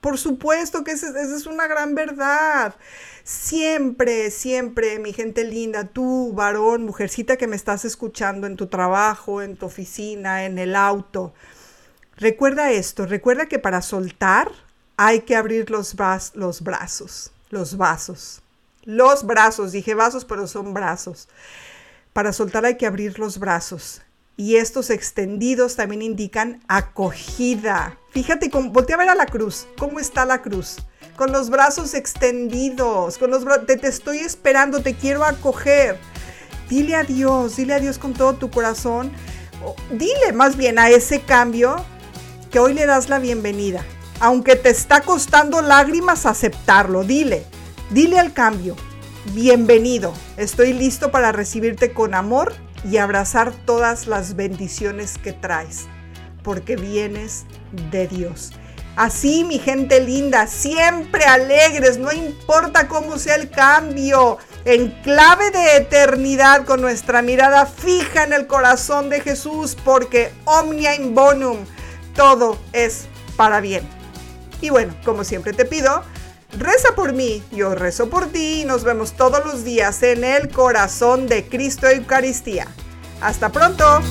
Por 0.00 0.16
supuesto 0.16 0.82
que 0.82 0.92
esa 0.92 1.08
es 1.20 1.46
una 1.46 1.66
gran 1.66 1.94
verdad. 1.94 2.74
Siempre, 3.22 4.30
siempre, 4.30 4.98
mi 4.98 5.12
gente 5.12 5.44
linda, 5.44 5.84
tú, 5.84 6.32
varón, 6.32 6.84
mujercita 6.84 7.36
que 7.36 7.46
me 7.46 7.56
estás 7.56 7.84
escuchando 7.84 8.46
en 8.46 8.56
tu 8.56 8.66
trabajo, 8.68 9.42
en 9.42 9.56
tu 9.56 9.66
oficina, 9.66 10.46
en 10.46 10.58
el 10.58 10.74
auto, 10.74 11.34
recuerda 12.20 12.70
esto, 12.70 13.06
recuerda 13.06 13.46
que 13.46 13.58
para 13.58 13.82
soltar 13.82 14.50
hay 14.96 15.22
que 15.22 15.34
abrir 15.34 15.70
los, 15.70 15.96
los 16.34 16.62
brazos, 16.62 17.32
los 17.50 17.76
vasos. 17.76 18.42
Los 18.84 19.26
brazos, 19.26 19.72
dije 19.72 19.94
vasos, 19.94 20.24
pero 20.24 20.46
son 20.46 20.72
brazos. 20.72 21.28
Para 22.12 22.32
soltar 22.32 22.64
hay 22.64 22.76
que 22.76 22.86
abrir 22.86 23.18
los 23.18 23.38
brazos. 23.38 24.02
Y 24.36 24.56
estos 24.56 24.88
extendidos 24.90 25.76
también 25.76 26.00
indican 26.00 26.62
acogida. 26.66 27.98
Fíjate, 28.10 28.48
voltea 28.48 28.96
a 28.96 28.98
ver 28.98 29.08
a 29.10 29.14
la 29.14 29.26
cruz. 29.26 29.66
¿Cómo 29.76 30.00
está 30.00 30.24
la 30.24 30.40
cruz? 30.40 30.78
con 31.20 31.32
los 31.32 31.50
brazos 31.50 31.92
extendidos, 31.92 33.18
con 33.18 33.30
los 33.30 33.44
te, 33.66 33.76
te 33.76 33.88
estoy 33.88 34.20
esperando, 34.20 34.80
te 34.80 34.94
quiero 34.94 35.22
acoger. 35.22 35.98
Dile 36.66 36.94
a 36.94 37.02
Dios, 37.02 37.56
dile 37.56 37.74
a 37.74 37.78
Dios 37.78 37.98
con 37.98 38.14
todo 38.14 38.36
tu 38.36 38.50
corazón. 38.50 39.12
Dile 39.90 40.32
más 40.32 40.56
bien 40.56 40.78
a 40.78 40.88
ese 40.88 41.20
cambio 41.20 41.76
que 42.50 42.58
hoy 42.58 42.74
le 42.74 42.86
das 42.86 43.08
la 43.08 43.18
bienvenida. 43.18 43.84
Aunque 44.18 44.56
te 44.56 44.70
está 44.70 45.00
costando 45.00 45.62
lágrimas 45.62 46.26
aceptarlo, 46.26 47.04
dile, 47.04 47.44
dile 47.90 48.18
al 48.18 48.32
cambio, 48.32 48.76
bienvenido, 49.32 50.12
estoy 50.36 50.72
listo 50.72 51.10
para 51.10 51.32
recibirte 51.32 51.92
con 51.92 52.14
amor 52.14 52.52
y 52.84 52.98
abrazar 52.98 53.52
todas 53.64 54.06
las 54.06 54.36
bendiciones 54.36 55.16
que 55.16 55.32
traes, 55.32 55.86
porque 56.42 56.76
vienes 56.76 57.46
de 57.90 58.08
Dios. 58.08 58.52
Así, 58.96 59.44
mi 59.44 59.58
gente 59.58 60.00
linda, 60.00 60.46
siempre 60.46 61.24
alegres, 61.24 61.96
no 61.96 62.12
importa 62.12 62.88
cómo 62.88 63.18
sea 63.18 63.36
el 63.36 63.48
cambio, 63.48 64.36
en 64.66 64.90
clave 65.02 65.50
de 65.50 65.76
eternidad 65.76 66.66
con 66.66 66.82
nuestra 66.82 67.22
mirada 67.22 67.64
fija 67.64 68.24
en 68.24 68.34
el 68.34 68.46
corazón 68.46 69.08
de 69.08 69.20
Jesús, 69.20 69.76
porque 69.84 70.32
omnia 70.44 70.94
in 70.96 71.14
bonum, 71.14 71.58
todo 72.14 72.58
es 72.72 73.06
para 73.36 73.60
bien. 73.60 73.82
Y 74.60 74.70
bueno, 74.70 74.94
como 75.04 75.24
siempre 75.24 75.52
te 75.52 75.64
pido, 75.64 76.02
reza 76.58 76.94
por 76.94 77.12
mí, 77.12 77.42
yo 77.50 77.74
rezo 77.74 78.10
por 78.10 78.26
ti 78.26 78.62
y 78.62 78.64
nos 78.64 78.84
vemos 78.84 79.12
todos 79.12 79.44
los 79.44 79.64
días 79.64 80.02
en 80.02 80.24
el 80.24 80.48
corazón 80.50 81.26
de 81.26 81.46
Cristo 81.46 81.88
Eucaristía. 81.88 82.66
Hasta 83.20 83.50
pronto. 83.50 84.02